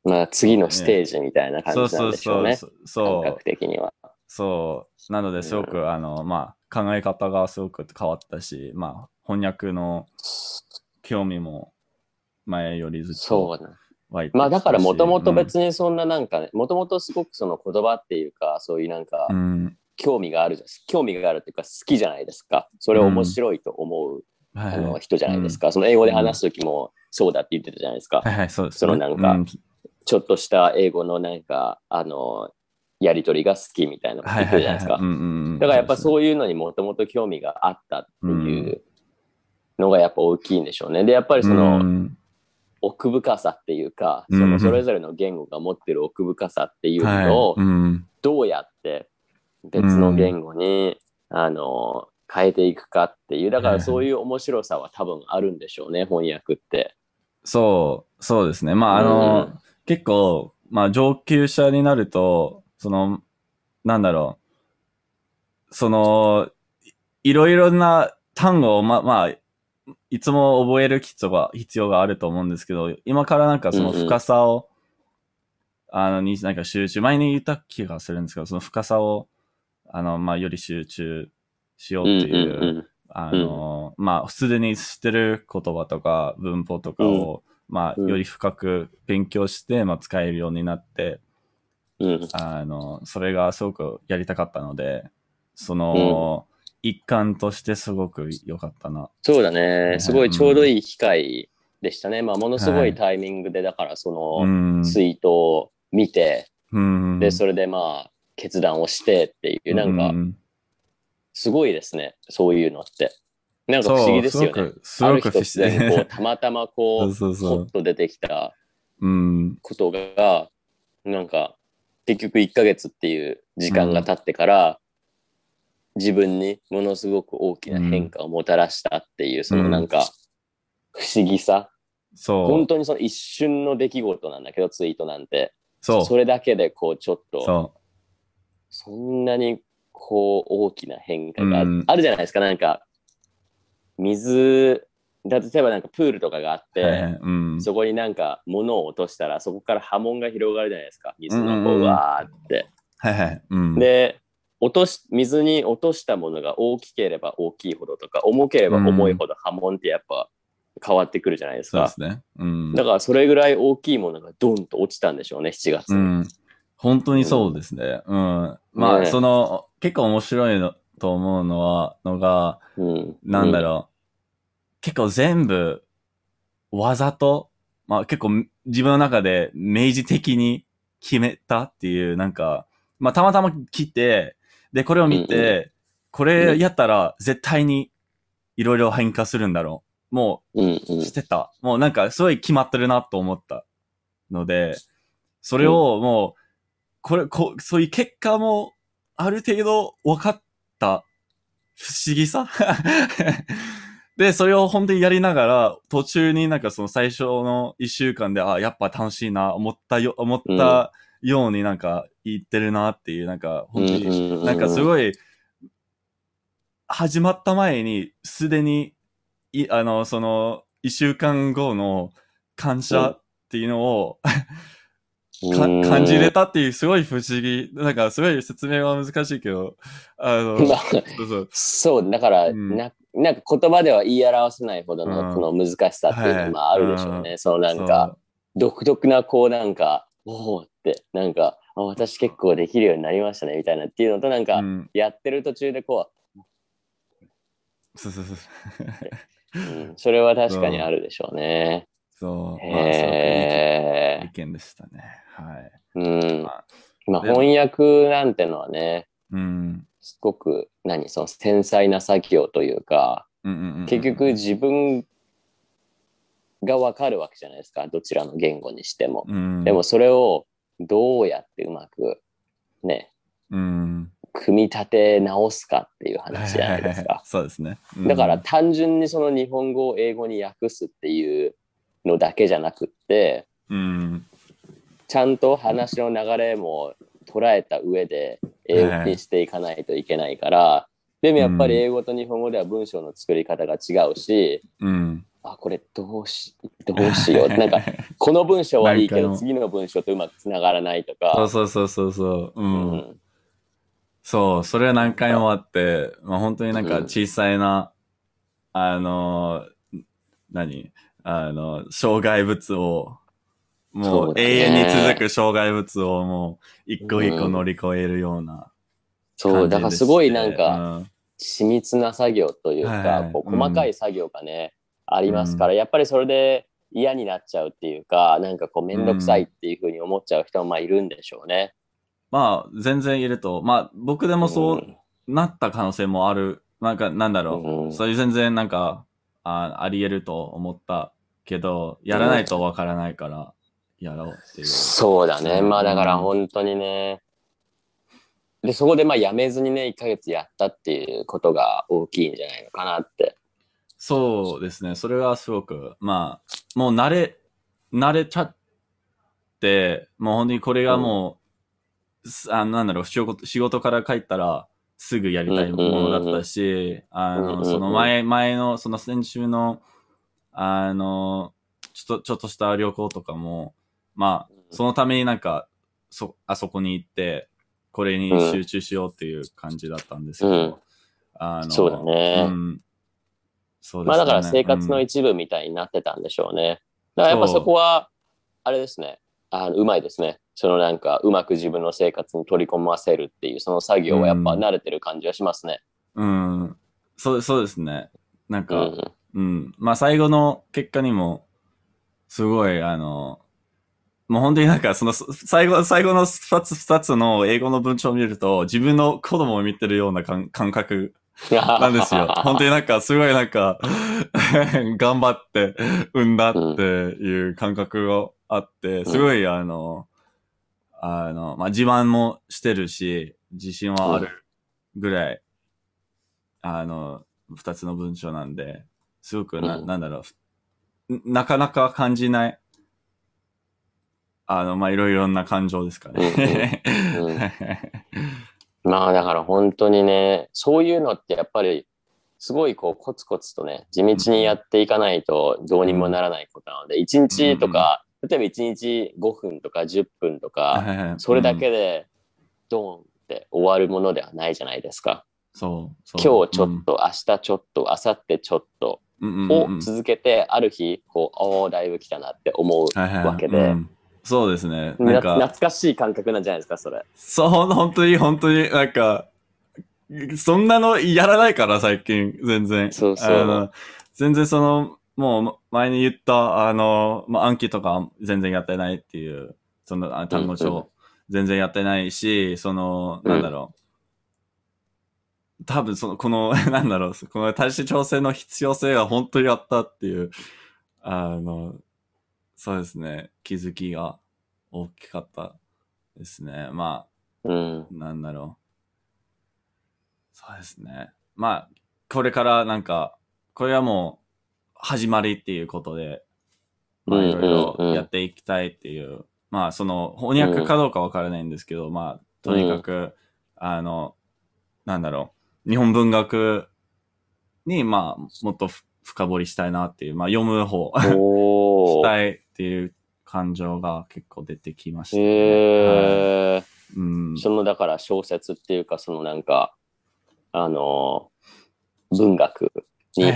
[0.05, 2.57] まあ次のステージみたいな感じなんでしょね。
[2.57, 3.07] そううそう。
[3.07, 3.93] 感そう覚的には。
[4.29, 5.13] そう。
[5.13, 10.07] なので、すごく、あの、まあ、考え方がすごく変わったし、まあ、翻訳の
[11.03, 11.73] 興味も
[12.45, 13.75] 前よりずっとそうね。
[14.11, 19.77] 湧いてまあだからもともとうん別にそんななんかね、もともとすごくその言葉っていうか、そういうなんかうん。
[19.97, 22.69] 興味があるじゃん、興味があるっていうか好きじゃないですか。
[22.79, 24.23] それを面白いと思う、
[24.55, 25.01] はいあのはい。
[25.01, 25.71] 人じゃないですか。
[25.73, 28.23] その英語で話すときもそうだって言ってたじゃないですか。
[28.25, 29.47] はいはい、そうです、そのなんかうん
[30.07, 32.51] ちょっとした英語のなんか、あの、
[33.01, 34.57] やりとりが好きみたいなことはい言って。
[34.59, 34.93] るじゃないですか。
[34.93, 38.83] だからやっぱうそういうのにもともと興味があったっていう
[39.79, 41.05] のがやっぱ大きいんでしょうね。
[41.05, 42.17] で、やっぱりその、うん
[42.83, 49.09] 奥深さっていうか、うんそのそれぞれの言語が持ってる奥深さっていうはいのをうんどうやって
[49.71, 50.99] 別の言語に、
[51.29, 56.97] あの変えていくかっていうだかはいらそういう面白さは多分あるんでしょうね翻訳って。
[57.45, 58.75] そう、そうですね。
[58.75, 59.59] まあ、あの、うん。
[59.87, 63.23] 結構、まあ、上級者になると、その、
[63.85, 64.39] なんだろ
[65.71, 66.51] う、その、
[67.23, 69.35] いいろいろな単語を、ま、まあ、
[70.11, 74.05] いつも覚える必要が、必要があると思うんですけど、今からなんかそのうんうん。
[74.07, 74.69] 深さを、
[75.93, 79.29] あの、になんか集中、前に言った気がするんですけど、その深さを、
[79.91, 81.29] あの、まあ、より集中
[81.77, 82.87] しようっていう、うんうんうん。
[83.09, 91.21] あの、まあ、すでに知ってる言葉とか文法とかを、まあ、うんより深く勉強して、まあ、使えるようになって、
[91.99, 92.29] うん。
[92.33, 95.05] あの、それがすごくやりたかったので、
[95.55, 96.47] その、
[96.83, 99.11] 一環としてすごく良かったな。
[99.23, 99.97] そうだね。
[99.99, 101.49] すごいちょうどいい機会
[101.81, 102.23] でしたね。
[102.23, 104.11] まあ、ものすごいタイミングで、だからそ
[104.43, 104.81] うん。
[104.81, 107.19] のツイートを見て、うん。
[107.19, 110.35] で、それでまあ、決断をしてっていう、なんか、う
[111.33, 112.17] すごいですね。
[112.29, 113.11] そういうのって。
[113.67, 114.73] なんか不思議ですよね。
[114.83, 116.07] すあるごく、日突然、こう。
[116.07, 117.59] たまたまそこう う、そうそう。
[117.65, 118.55] ポッと出てきた
[119.01, 119.59] うん。
[119.61, 120.51] ことが、
[121.05, 121.57] なんか、
[122.07, 124.81] 結局1ヶ月っていう時間が経ってから、
[125.97, 130.07] 自分にものすごく大きな変化をもたらしたっていう、そのなんか、
[130.93, 131.71] 不思議さ。
[132.15, 132.47] そう。
[132.47, 135.53] 本当にその一瞬の出来事なんだけど、ツイートなんて。
[135.81, 136.05] そう。
[136.05, 137.75] それだけで、こう、ちょっと、
[138.69, 139.61] そそんなに、
[139.93, 142.41] こう、大きな変化がうんあるじゃないですか。
[142.41, 142.85] なんか、
[143.99, 144.87] 水、
[145.25, 146.75] だ例えばなんかプールとかがあっう。
[146.75, 147.63] て、はいうん。
[147.63, 151.15] そこになんか物を落としたら、そこから波紋が広がるじゃないですか。
[151.19, 152.69] 水のこう、うんうんうんわーって。
[152.99, 153.43] はいはい。
[153.51, 153.79] うん。
[153.79, 154.21] で、
[154.61, 160.29] 落とし、水に落としたものが大きければ大きいほどとか、重ければ重いほど波紋ってやっぱ
[160.85, 161.89] 変わってくるじゃないですか。
[161.89, 162.23] そうですね。
[162.39, 162.75] うん。
[162.75, 165.97] だからそれぐらい大きいものがドンと落ちたんでしょうね、7月に。
[165.97, 166.29] うん。
[166.77, 168.03] 本当にそうですね。
[168.07, 168.59] うん。
[168.73, 173.17] まあ、ねその、結構面白いのと思うのは、のが、うん。
[173.25, 174.81] なんだろう。
[174.81, 175.83] 結構全部、
[176.71, 177.51] わざと、
[177.87, 180.65] まあ結構自分の中で明示的に
[181.01, 182.67] 決めたっていう、なんか、
[182.99, 184.37] まあたまたま来て、
[184.73, 185.73] で、これを見て、うんう
[186.11, 187.91] これやったら絶対に
[188.57, 190.15] いろいろ変化するんだろう。
[190.15, 191.53] もうしてた。
[191.61, 193.67] もうなんかすごい決まってるなと思った
[194.31, 194.77] ので、
[195.43, 196.41] それをもう、
[197.07, 198.73] これ、こそういう結果も
[199.15, 200.43] ある程度分かっ
[200.81, 201.05] た。
[201.77, 202.49] 不思議さ？
[204.19, 210.91] で、それを本当にやりながら、途中になんかその最初の一週間で、あ、やっぱ楽しいな、思ったよ、思った
[211.23, 214.83] ようになんか言ってるなっていう、なんか本当に、なんかすい。
[214.83, 215.13] ごい、
[216.89, 218.95] 始まった前に、すでに、
[219.53, 222.11] い、あの、その、一週間後の
[222.57, 224.19] 感謝っていうのを、
[225.41, 227.71] 感じれたっていう、すごい不思議。
[227.75, 229.77] なんか、すごい説明は難しいけど、
[230.19, 231.49] あの、 まあそうそう。
[231.53, 237.37] そう、だから、うんな、なんか言葉では言い表せないほどうんのこの難しさっていうのはいがまああるでしょうね。
[237.39, 238.17] そのなんか、
[238.55, 246.11] 独特なこうなんか、おおって、なんか、あ私結構できるようになりましたねみたいなっていうのとなんか、うん、やってる途中でこ
[247.97, 248.37] そうそうそう。
[249.55, 251.87] う、うん、それは確かにあるでしょうね。
[252.19, 252.73] そう。
[252.73, 255.03] まあ、すごくいいへ意見でしたね。
[255.35, 255.73] はい。
[255.95, 256.43] うん。
[256.43, 256.65] ま
[257.07, 259.87] まあ翻訳なんてのはね、うん。
[260.01, 265.07] すごく何その繊細な作業というか、うんうんうんうん結局、自分
[266.65, 269.25] がわかるわけじゃないですかどちらの言語にしても。
[269.29, 270.47] うん、でもそれを
[270.81, 272.21] どうやってうまく
[272.83, 273.13] ね
[273.51, 277.23] うん、組み立て直すかっていう話じゃないですか。
[277.25, 277.79] そうですね。
[277.97, 281.55] うんだから、単純にその日本語を英語に訳すっていう
[282.07, 284.27] のだけじゃなくってうん、
[285.09, 286.95] ちゃんと話の流れも
[287.29, 290.89] 捉えた上で英語にしていかないといけないから、
[291.23, 295.25] でもやっぱり英語と日本語では文章の作り方が違うし、うん。
[295.43, 297.49] あこれどうしどうしよう。
[297.57, 297.81] なんか
[298.19, 301.35] この文章はいいけど次の文章とうまくつながらないとか。
[301.37, 302.13] そうそうそうそう。
[302.13, 302.53] そう。
[302.57, 302.65] う。
[302.65, 302.97] うん。
[302.97, 303.21] ん
[304.23, 307.93] そう、それは何回もあって、まあ本当になんか小さいな、
[308.73, 309.65] あの、
[310.51, 310.93] 何？
[311.29, 313.19] あの、障害物を、
[313.93, 318.71] もそう永遠に続く障害物をもう一個一個乗り越えるような
[319.37, 321.03] そう、だからすごいなんか、か、
[321.41, 324.73] 緻密な作業というか、はいこううん細かい作業がね、
[325.05, 331.75] ありますから、やっぱりそれで嫌になっちゃうっていうか、なんかこうめんどくさいっていうふうに思っちゃう人もまあいるんでしょうね。
[332.31, 336.63] まあ全然いると、まあ僕でもそうなった可能性もある。
[336.81, 337.85] なんかなんだろう。
[337.85, 337.93] うん。
[337.93, 339.05] そういう全然なんか、
[339.45, 341.13] ああり得ると思った
[341.47, 343.55] けど、やらないとわからないから、
[343.99, 344.67] やろうっていう。
[344.67, 345.61] そうだね。
[345.61, 347.23] うんまあだから本当にね。
[348.63, 353.37] で、そこでまあ辞めずにね、1ヶ月やったっていうことが大きいんじゃないのかなって。
[353.97, 354.95] そうですね。
[354.95, 357.39] それはすごく、まあ、もう慣れ、
[357.93, 358.57] 慣れちゃっ
[359.61, 361.39] て、もう本当にこれがも
[362.25, 364.67] う、すあなんだろう仕事、仕事から帰ったら
[364.99, 369.81] すぐやりたいものだったし、あの、うんうんうんその前、前の、その先週の、
[370.59, 371.53] あの、
[371.93, 373.75] ちょっと、ちょっとした旅行とかも、
[374.15, 375.69] まあ、そのためになんか、
[376.11, 377.49] そ、あそこに行って、
[377.93, 380.75] これに集中しようっていう感じだったんですけど、うん
[381.35, 382.81] あの、そうだねうん
[383.83, 386.81] そうですまあねだから生活のうん一部みたいになってたんでしょうね。
[387.15, 388.11] だからやっぱそこは、
[388.65, 389.21] あれですね。
[389.51, 390.41] あのうまいですね。
[390.57, 395.83] そのなんかうまく自分の生活に取り込ませるっていうその作業はやっぱ慣れてる感じはしますね。
[396.15, 396.77] うん。
[397.17, 398.11] そう、そうですね。
[398.49, 399.13] なんか、うん。
[399.35, 399.75] うん。
[399.79, 401.47] まあ最後の結果にも、
[402.29, 403.41] すごい、あの、
[404.29, 411.15] もう本当になんか、その、最後、最後の二つ、二つの英語の文章を見ると、自分の子供を見てるような感感覚
[411.51, 412.27] なんですよ。
[412.43, 413.79] 本当になんか、すごいなんか、
[414.99, 415.77] 頑張って
[416.13, 420.09] 産んだっていう感覚があって、すごい、あの、
[421.01, 424.45] あの、まあ、自慢もしてるし、自信はある
[424.97, 425.43] ぐらい、
[426.63, 427.23] あの、
[427.55, 428.85] 二つの文章なんで、
[429.27, 429.87] すごくな、うん。
[429.87, 430.23] なんだろ
[431.09, 432.61] う、なかなか感じない、
[434.47, 436.81] あの、まあ、いろいろな感情ですかね。
[437.19, 437.39] うんうん
[438.89, 441.89] まあだから本当にね、そういうのってやっぱり
[442.39, 452.07] すごいこうコツコツとね、地道にやっていかないとどうにもならないことなので、1日とか、例えば1日5分とか10分とか、それだけで
[452.69, 455.25] ドーンって終わるものではないじゃないですか。
[455.53, 462.99] そう今日ちょっと、明日ちょっと、明後日ちょっとを続けて、ある日、こう、おーだいぶ来たなって思う。
[462.99, 463.91] はいはいわけでうん
[464.27, 464.97] そうですね。
[464.99, 467.05] ななんか、懐かしい感覚なんじゃないですか、それ。
[467.15, 469.29] そう、本当に、本当に、なんか、
[470.37, 472.93] そんなのやらないから、最近、全然。
[472.93, 473.71] そうそう
[474.15, 480.91] 全然その、もう、前に言った、あの、まあ、暗記とか全然やってないっていう、その、あ単語帳、
[481.31, 483.81] 全然やってないし、その、なんだろう。
[485.65, 490.31] 多分、その、この、 なんだろう、この体質調整の必要性が本当にあったっていう、
[491.01, 491.77] あの、
[492.57, 494.19] そうですね、気づきが
[494.71, 495.55] 大きかった
[496.17, 496.69] ですね。
[496.73, 497.07] ま
[497.45, 497.87] あ、うん。
[497.91, 498.67] なんだろう。
[500.33, 501.13] そうですね。
[501.35, 501.69] まあ、
[502.09, 503.17] これからなんか、
[503.55, 504.27] これはもう
[504.75, 506.23] 始まりっていうことで、
[507.07, 513.15] まあうんいろいろやっていきたいっていう、まあその翻訳かどうかわからないんですけど、まあとにかく、
[513.57, 514.15] あの、
[514.85, 515.36] なんだろう、
[515.69, 516.69] 日本文学
[517.67, 520.93] にまあもっとふ深掘りしたいなっていう、まあ読む方。
[520.99, 525.23] したいっていう感情が結構出てきました、ね。
[525.23, 526.65] へー。
[526.97, 527.39] うん。
[527.39, 529.75] そのだから小説っていうかそのなんか
[530.51, 531.31] あの
[532.11, 532.73] 文学
[533.17, 533.33] に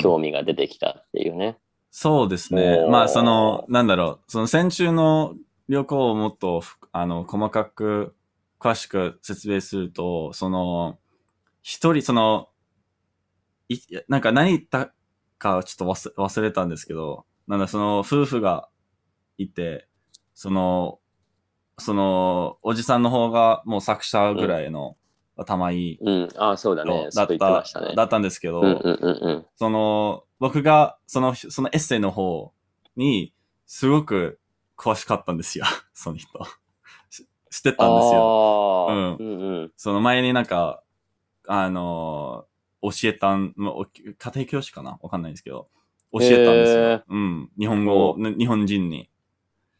[0.00, 1.58] 興味が出てきたっていうね。
[1.90, 5.36] そうですねまあ、その、なんだろう、その先週の
[5.68, 8.16] 旅行をもっとふ、あの、細かく、
[8.58, 10.98] 詳しく説明すると、その、
[11.64, 12.50] 一人、その、
[13.70, 14.92] い、なんか何言った
[15.38, 18.68] かちょっと忘れ忘れたんですけど、なんだ、その、夫婦が
[19.38, 19.88] いて、
[20.34, 21.00] その、
[21.78, 24.98] その、おじさんの方がもう作者ぐらいの
[25.38, 27.08] 頭いいうん、ああそうだね。
[27.10, 27.94] 人だったた、ね。
[27.96, 29.46] だったんですけど、うんうんうんうん。
[29.56, 32.52] その、僕が、その、そのエッセイの方
[32.94, 33.32] に、
[33.64, 34.38] すごく
[34.76, 35.64] 詳しかったんですよ。
[35.94, 36.28] その人。
[37.08, 38.86] し知ってたんですよ。
[38.90, 39.72] うんうんうん。
[39.78, 40.83] その前になんか、
[41.46, 42.54] あのー
[42.86, 44.98] 教えたん、まあお家庭教師かな？
[45.00, 45.68] わかんないんですけど、
[46.12, 47.04] 教えたんですへーよ。
[47.08, 47.50] うん。
[47.58, 49.08] 日本語日本人に。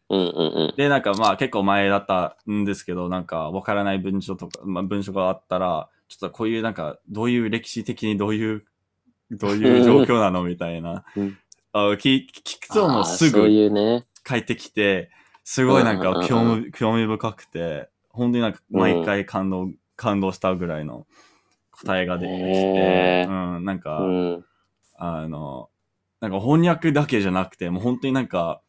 [0.08, 0.74] うんうんうん。
[0.74, 8.64] で、なんかまあ結構前だったんですけど、なんかわからない文章とか、まあ文章があったら、ちょっとこういうなんか、どういう歴史的にどういう、
[9.32, 11.04] どういう状況なのみたいな。
[11.16, 11.36] うん
[11.76, 13.46] あ聞聞くともうすぐ。
[14.24, 15.10] 帰ってきて、
[15.42, 21.06] すごいなんうんうんうんか興味興味深くて、本当になんか毎回感動、感動したぐらいの
[21.82, 24.44] 答えが出てきてへ、うん、なんか、うん。
[24.96, 25.68] あの、
[26.20, 28.60] なんか翻訳だけじゃなくて、もう本当になんか、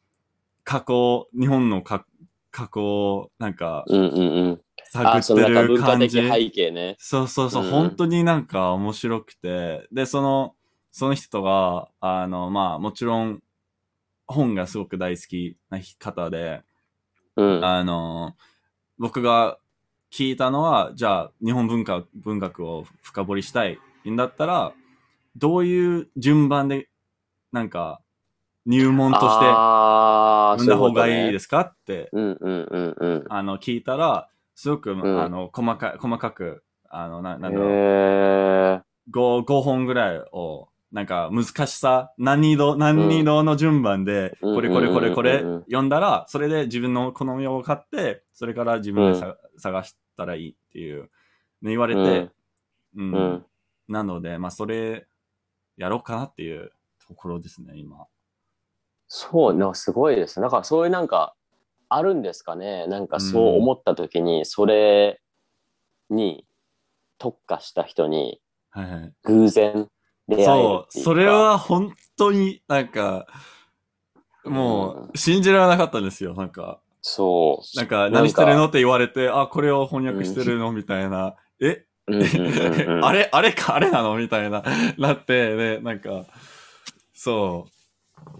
[0.63, 2.05] 過去、日本のか
[2.51, 4.61] 過去をなんかうんうんうん。
[4.93, 6.09] あ、探ってる感じ。
[6.09, 6.95] 背景ね。
[6.97, 10.55] そうそうそう、うん本当になんか面白くて、で、その、
[10.91, 13.43] その人が、あの、まあ、もちろん、
[14.27, 16.63] 本がすごく大好きな方で、
[17.35, 17.65] うん。
[17.65, 18.35] あの、
[18.97, 19.57] 僕が
[20.15, 23.77] 聞いたのは、じゃあ、日本文化、文学を深掘りしたい
[24.09, 24.71] んだったら、
[25.35, 26.87] どういう順番で、
[27.51, 27.99] なんか、
[28.65, 31.31] 入門としてああ、読んだ方がいいす。
[31.33, 33.25] ですかって、うんうんうんうん。
[33.27, 37.73] あの、聞いたら、すごく、んあの、細かい、細かく、あの、ななんだろう、へ
[38.77, 38.81] え。
[39.11, 51.09] 5、5本ぐらいを、なんか難しさ、何度、何度の順番で、うんこれこれこれこれうんうんうんうん読んだら、それで自分の好みを買って、それから自分でさ、探したらいいっていう、
[51.61, 52.31] 言われて、
[52.95, 53.45] うんうん。
[53.87, 55.07] なので、まあそれ、
[55.77, 56.71] やろうかなっていう
[57.07, 58.05] ところですね、今。
[59.07, 60.43] そう、なんかすごいですね。
[60.43, 61.35] だからそういうなんか、
[61.89, 62.87] あるんですかね。
[62.87, 65.21] なんかそう思った時に、それ
[66.09, 66.45] に
[67.17, 68.41] 特化した人に
[68.75, 69.13] はいはい。
[69.23, 69.87] 偶然
[70.27, 71.11] 出会えるそう、っていうか。
[71.11, 73.25] それは本当になんか、
[74.43, 76.81] もう、信じられなかったんですよ、なんか。
[77.07, 77.77] そう。
[77.77, 81.35] なんか、何してるのって言われて、あ、これを翻訳してるのみたいな。
[81.61, 81.85] え？
[83.03, 83.29] あれ？
[83.31, 83.75] あれか？
[83.75, 84.15] あれなの？
[84.15, 84.63] みたいな、
[84.97, 86.25] なって、で、なんか、
[87.13, 87.67] そ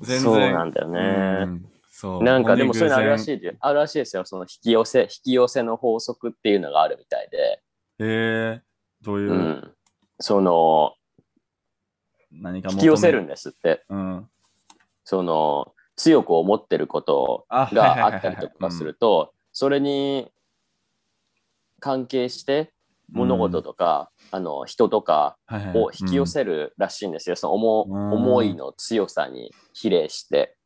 [0.02, 0.06] う。
[0.06, 0.22] 全然。
[0.22, 1.00] そうなんだよね。
[1.44, 2.24] うんそう。
[2.24, 3.36] なんかでもそういうのあるらしい。
[3.36, 4.26] いで、あるらしいですよ。
[4.26, 7.62] その引き寄せ、引き寄せの法則っていうのがあるみたいで。
[8.00, 9.74] えー、どういう、うん。
[10.20, 10.96] その、
[12.32, 13.26] 何か引き寄せるん。
[13.26, 13.86] んですって。
[13.90, 14.28] うん。
[15.04, 20.32] その、強く思ってることがあったりとかすると、それに
[21.80, 22.74] 関係して
[23.12, 25.38] 物事とか、あの、人とか
[25.74, 27.36] を引き寄せるらしいんですよ。
[27.36, 30.58] その思うん思いの強さに比例して。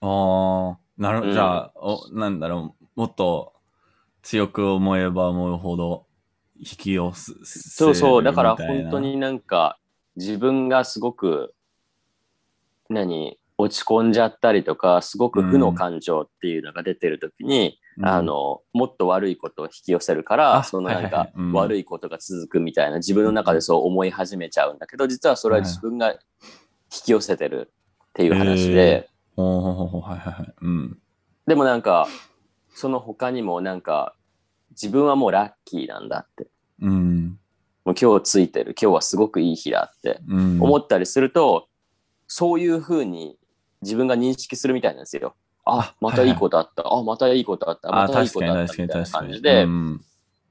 [0.00, 0.08] うん。
[0.08, 1.28] ああ、なるほど。
[1.28, 3.52] うんじゃあ、お、なんだろう、もっと
[4.22, 6.06] 強く思えば思うほど
[6.56, 8.22] 引き寄せるそうそう。
[8.22, 9.00] だから本当。
[9.00, 9.78] になんか
[10.16, 11.54] 自分がすごく
[12.88, 18.06] 何落ち込んじゃったりとかすごく負の感情っていうのが出てる時に、うん。
[18.06, 26.18] あ、のもっと悪いことを引き寄せるからあそのなんか悪いことが続くみたいな自分の中でそう思い始めちゃうんだけど実はそれは自分が引
[26.90, 27.72] き寄せてる
[28.06, 30.00] っていう話で、ほうほうほうほう。
[30.02, 30.54] はいはいはい。
[30.60, 30.98] うん。
[31.46, 32.08] でもなんか
[32.74, 34.14] その他にもなんか
[34.70, 36.48] 自分はもうラッキーなんだって。
[36.80, 37.38] うん。
[37.84, 38.74] もう今日ついてる。
[38.80, 40.62] 今日はすごくいい日だってうん。
[40.62, 41.68] 思ったりすると、
[42.26, 43.36] そういうふうに
[43.84, 45.34] 自分が認識するみたいなんですよ。
[45.64, 46.92] ああ、またいいことあった。
[46.92, 47.90] あ、またいいことあった。
[47.90, 48.72] まあ、たいいことあった。
[48.72, 50.00] みたいな感じで、うん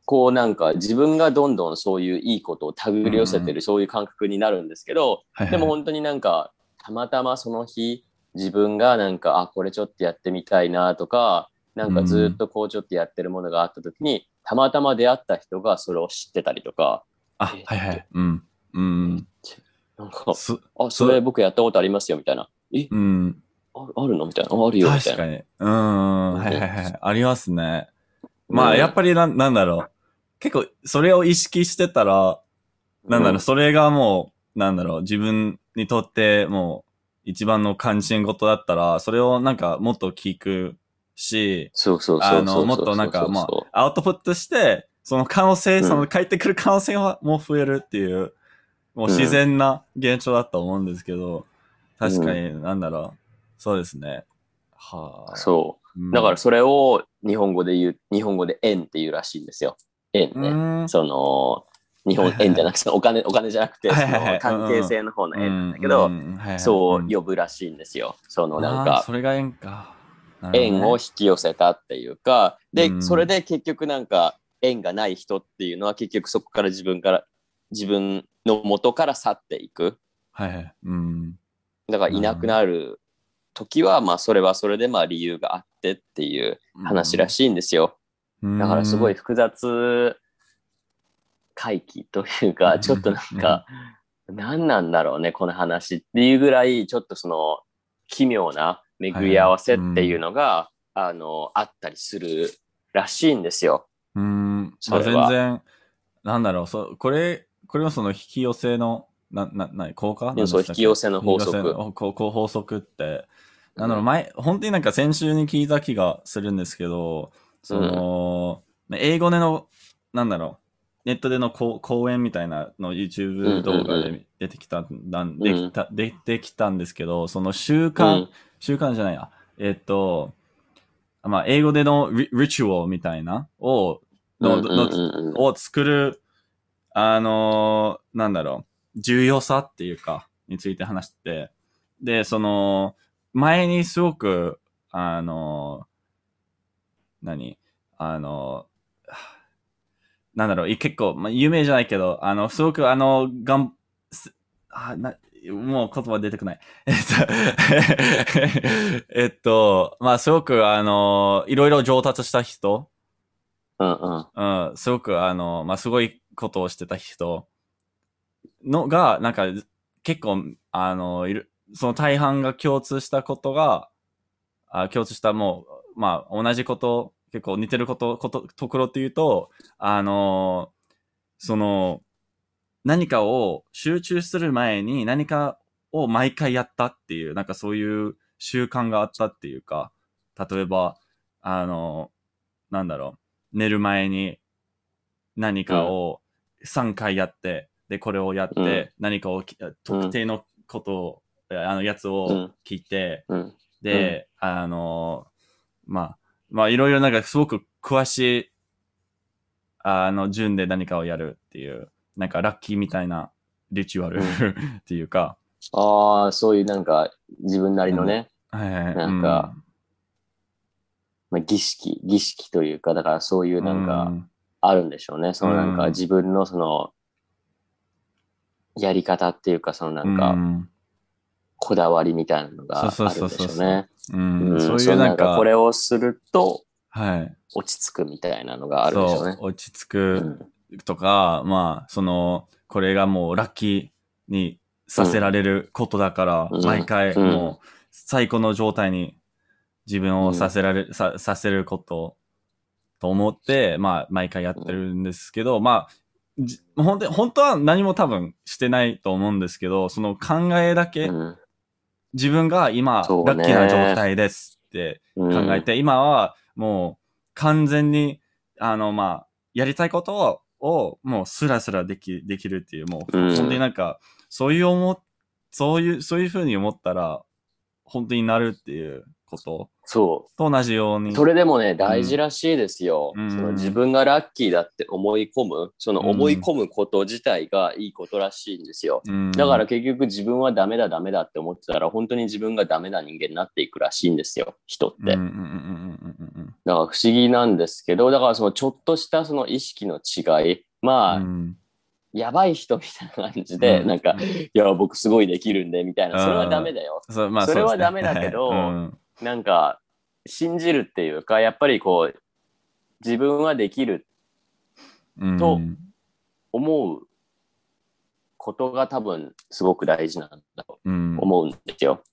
[0.05, 8.03] こうなんか自分がどんどんそういういいことを手繰り寄せてる、そういう感覚になるんですけど、はいはいでも本当になんか、たまたまその日、
[8.35, 17.03] 自分がなんか、あ、これちょっとやってみたいなとか、なんかずっとこうちょっとやってるものがあった時に、たまたま出会った人がそれを知ってたりとか、
[17.37, 18.07] あ、はいはい。
[18.13, 18.43] うん。
[18.73, 19.27] うん。
[19.97, 22.49] なんか、すあ、それ僕やったことありますよみたいな。
[22.73, 23.43] え、うん。
[23.75, 24.25] ああるの？
[24.25, 24.55] みたいな。
[24.55, 25.17] ああるよみたいな。
[25.17, 25.41] 確かに。
[25.59, 26.33] うん。
[26.33, 26.97] はいはいはい。
[27.01, 27.87] ありますね。
[28.49, 29.89] まあ、うんやっぱりなん、なんだろう。
[30.39, 32.39] 結構、それを意識してたら、
[33.07, 36.83] なんだろう、それがもう、なんだろう、自分にとっても
[37.25, 40.75] う、一番の関心事だったら、それをなんかもっと聞く
[41.15, 48.33] し、そうそうそうそうそうあの、もっとなんか、まそあ、アウトプットして、その可能性、うんその返ってくる可能性はもう増えるっていう、
[48.93, 51.45] もう自然な現象だと思うんですけど、
[51.99, 53.17] 確かに、なんだろう、
[53.57, 54.25] そうですね。
[54.75, 55.33] はあ。
[55.33, 59.77] うそううんだからそれを日本語で言う、日本語で円っていうらしいんですよ。
[60.13, 60.83] 円うね。
[60.83, 61.65] ん、その、
[62.05, 63.89] 日本円じゃなくて、お金、お金じゃなくて、
[64.41, 66.11] 関係性の方の円なんだけど、
[66.59, 68.15] そううん呼ぶらしいんですよ。
[68.27, 69.93] そのなんか、それが縁か。
[70.53, 77.25] 円を引き寄せたっていうか、で、うんそれで結局なんか、縁がない人っていうのは結局そこから自分から、
[77.71, 79.97] 自分の元から去っていく。
[80.31, 80.73] はいはい。
[80.83, 81.35] うん。
[81.89, 82.99] だからいなくなる
[83.53, 87.97] 時は、まあそれはそれでまあ理由があってっていう話らしいんですよ。
[88.43, 90.17] いだからすごい、複雑
[91.55, 93.65] 回帰というか、ちょっとなんか、
[94.27, 97.59] 何なんだろうね、この話っていうぐらい、ちょっとその
[98.07, 102.51] 奇妙な巡り合わせっていうのが、あの、あったりする
[102.93, 103.87] らしいんですよ。
[104.15, 104.77] うん。
[104.89, 105.61] まあ、それは全然、
[106.23, 110.33] なんだろう、そう、これ、これはその引き寄せの、な、な、な、効果？
[110.47, 111.73] そう引き寄せの法則。
[111.73, 113.25] こうこう法則って、
[113.75, 117.31] なんだろう、うん前、本当になんか先週に聞いた気がするんですけど、
[117.63, 118.61] その、
[118.91, 119.67] 英語での、
[120.13, 120.59] なんだろ
[121.05, 125.39] う、ネットでの講講演みたいなの YouTube 動画うんうんうで出てきた、なん。
[125.39, 128.29] できた、出てきたんですけど、その習う慣、ん。
[128.59, 129.29] 習慣じゃないや。
[129.57, 130.33] えっと、
[131.23, 134.01] まあ、英語でのリリチュアルみたいなを、
[134.39, 135.37] の、うんうんのうんうん。
[135.37, 136.21] を作る、
[136.93, 141.51] あのーなんだろう、重要さっていうか、について話してて、
[142.01, 142.95] で、その、
[143.33, 144.59] 前にすごく、
[144.91, 147.57] あのー何？
[147.97, 148.73] あのー
[150.35, 153.73] なんだろう、い結構、まあ、有名じゃないけど、あの、すごく、あの、がん、
[154.11, 154.33] す
[154.69, 155.15] あ、な、
[155.51, 156.59] もう言葉出てこない。
[156.87, 157.13] えっと、
[159.13, 162.89] えっと、まあ、すごく、あの、いろいろ上達した人、
[163.79, 164.69] うんうん。
[164.69, 167.47] うん、すごく、あの、まあ、すごいことをしてた人
[168.65, 169.47] のが、なんか、
[170.03, 173.89] 結構、あの、いる、その大半が共通したことが、
[174.69, 175.65] あ共通したも
[175.95, 180.71] う、まあ、同じこと、結構似てること、こと、ところっていうと、あの、
[181.37, 182.01] その、
[182.83, 185.57] 何かを集中する前に何か
[185.91, 189.91] を毎回やったっていう、なんかそういう習慣があったっていうか、
[190.49, 190.97] 例えば、
[191.41, 192.11] あの、
[192.71, 193.17] なんだろ
[193.53, 194.39] う、寝る前に
[195.35, 196.21] 何かを
[196.65, 198.89] 3回やって、で、これをやって、うん。
[198.99, 201.21] 何かをき、特定のことを、
[201.51, 203.53] あの、やつを聞いて、うん。
[203.83, 205.27] で、あの、
[205.85, 206.17] まあ、
[206.49, 208.49] まあ、いろいろなんかすごく詳しい、
[209.83, 213.29] あの、順で何かをやるっていう、なんかラッキーみたいな
[213.71, 214.25] リチュアルうん。
[214.81, 215.37] っていうか、
[215.71, 218.95] ああ、そういうなんか自分なりのね、はいはい。
[218.95, 219.53] なんか
[221.29, 224.29] まあ、儀式、儀式というか、だからそういううん、なんかうん。
[224.61, 225.33] あるんでしょうね。
[225.33, 225.77] そのなんうん。
[225.77, 226.93] か自分のその、
[228.77, 230.69] やり方っていうか、そのなんうか、ん。
[231.57, 233.87] こだわりみたいなのがあるんでしょうね。
[234.11, 234.49] うん。
[234.53, 234.61] うん。
[234.61, 237.35] そういうなんか、これをするとはい。
[237.55, 239.33] 落ち着くみたいなのがあるんでしょうね。
[239.33, 239.45] そう、。
[239.45, 240.83] 落ち着うくん。
[240.85, 246.63] とか、まあ、その、これがもうラッキーにさせられることだから、うん。
[246.63, 247.31] 毎回うん。
[247.31, 249.17] もう最高の状態に
[249.87, 252.15] 自分をさせられる、ささせること
[252.99, 255.97] と思って、まあ、毎回やってるんですけど、まあ、じ
[256.75, 261.37] 本当に本当は何も多分してないと思うんですけど、その考えだけ、うん。
[262.13, 265.47] 自分が今、ラッキーな状態ですってうん。
[265.47, 267.03] 考えて、今はもう
[267.35, 268.19] 完全に、
[268.59, 273.35] あの、まあ、やりたいことを、をもうスラスラでき、できるっていう、もう、うん。
[273.35, 275.03] 本当になんか、そういう思っ、
[275.51, 277.21] そういう、そういうふうに思ったら、
[277.83, 279.05] 本当になるっていう
[279.37, 279.69] こと。
[279.85, 281.11] そと同じように。
[281.11, 281.15] う。
[281.15, 283.13] それでもね、大事らしいですよ。
[283.15, 283.31] うん。
[283.31, 289.01] その自分がラッキーだって思い込む、その思い込むこと自体がいいことらしいんですよ。
[289.07, 294.97] うん、だから結局自分はダメだダメだって思ってたら本当に自分がダメな人間になっていくらしいんですよ、人って。
[295.01, 296.45] うんうんうんうんうんうん。
[296.45, 301.57] だから不思議なんですけど、だからそのちょっとしたその意識の違い、まあ、うん。
[302.13, 303.87] やばい人みたいな感じで、うん。
[303.87, 307.01] なんか、いや、僕すごいできるんで、みたいな、それはダメだよ。
[307.09, 309.79] そうまあ、それはダメだけどうんなんか、
[310.25, 312.19] 信じるっていうか、やっぱりこう、
[313.03, 314.05] 自分はできる
[315.19, 315.59] うんと
[316.51, 317.07] 思う
[318.37, 322.03] ことが多分すごく大事なんだとうん思うんですよ。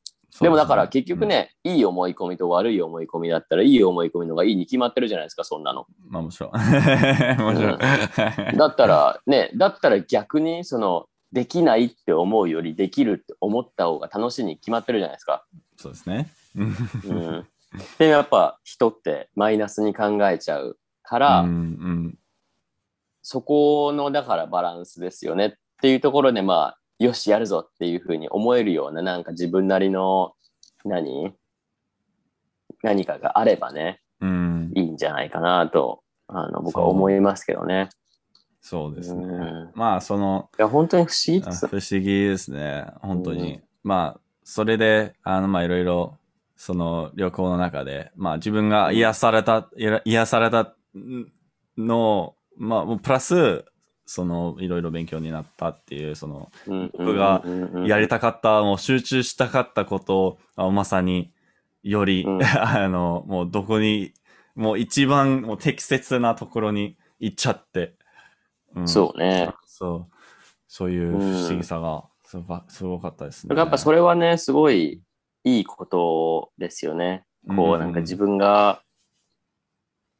[0.41, 5.87] でもだから結局、ね、いい思い込みと悪い思い込みだったら、いい思い込みの方がいいに決まってるじゃないですか、そんなの。
[6.07, 6.51] うんまあ、もちろん。
[7.43, 7.79] もちろん。
[8.57, 15.45] だったら、ね、だったら逆に、その、できないって思うより、できるって思った方が楽しいに決まってるじゃないですか。
[15.77, 16.33] そうですね。
[16.57, 17.47] うんうん。
[17.99, 22.19] で、やっぱ人ってマイナスに考えちゃうから、うんうん
[23.23, 30.33] そこの、だからバランスですよねっていうところで、まあ、よし、やるぞっていうふうに思えるような、なんか自分なりの、
[30.87, 31.35] 何？
[32.83, 37.91] 何かがあればね、うん、いいんじゃないかなと、あの、僕は思いますけどね。
[38.63, 39.23] そうですね。
[39.23, 41.67] うんまあ、その、いや、本当に不思議です。
[41.67, 42.87] あ不思議ですね。
[43.03, 43.55] 本当に。
[43.55, 46.19] うんまあ、それで、あの、まあ、いろいろ、
[46.61, 49.71] その旅行の中で、まあ、自分が癒された、
[50.05, 50.75] 癒された
[51.79, 53.65] の、まあ、もうプラス、
[54.05, 56.53] その、いろいろ勉強になったっていう、その、
[56.99, 57.43] 僕が
[57.87, 61.33] やりたたかった、もう集中したかったことを、あまさに
[61.83, 64.13] より、うん あの、もうどこに、
[64.55, 67.95] もう一番もう適切なところに行っちゃって。
[68.75, 69.55] うんそうね。
[69.65, 70.15] そう。
[70.69, 73.57] そういう不思議さがすごかすごかったですね。
[73.57, 75.01] やっぱそれはね、すごい
[75.45, 77.25] いいことですよね。
[77.57, 78.83] こう、なんか自分が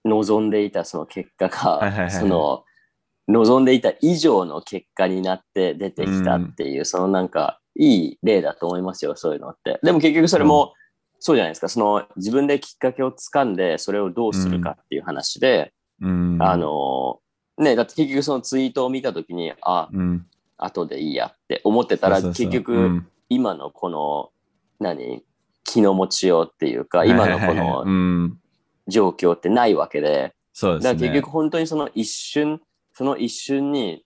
[0.05, 2.65] 望んでいたその結果が、その、
[3.29, 9.79] 望んでいた以上の結果になって出てきたっていう、そのなんか、いい例だと思いますよ、そういうのって。
[9.83, 10.75] でも結局それも、
[11.19, 11.69] そうじゃないですか。
[11.69, 17.21] その自分できっかけをつかんで、それをどうするかっていう話で、うん、あ、の、
[17.59, 23.07] ね、だって結局そのツイートを見たときに、あ、うん、後でいいやって思ってたら、結局、うん。
[23.29, 24.31] 今のこの、
[24.81, 25.23] 何？
[25.65, 28.39] 気の持ちようっていうか、今のこのん、
[28.89, 30.95] 状況ってないわけで、そうですね。
[30.95, 32.61] だから結局本当にその一瞬、
[32.93, 34.05] その一瞬に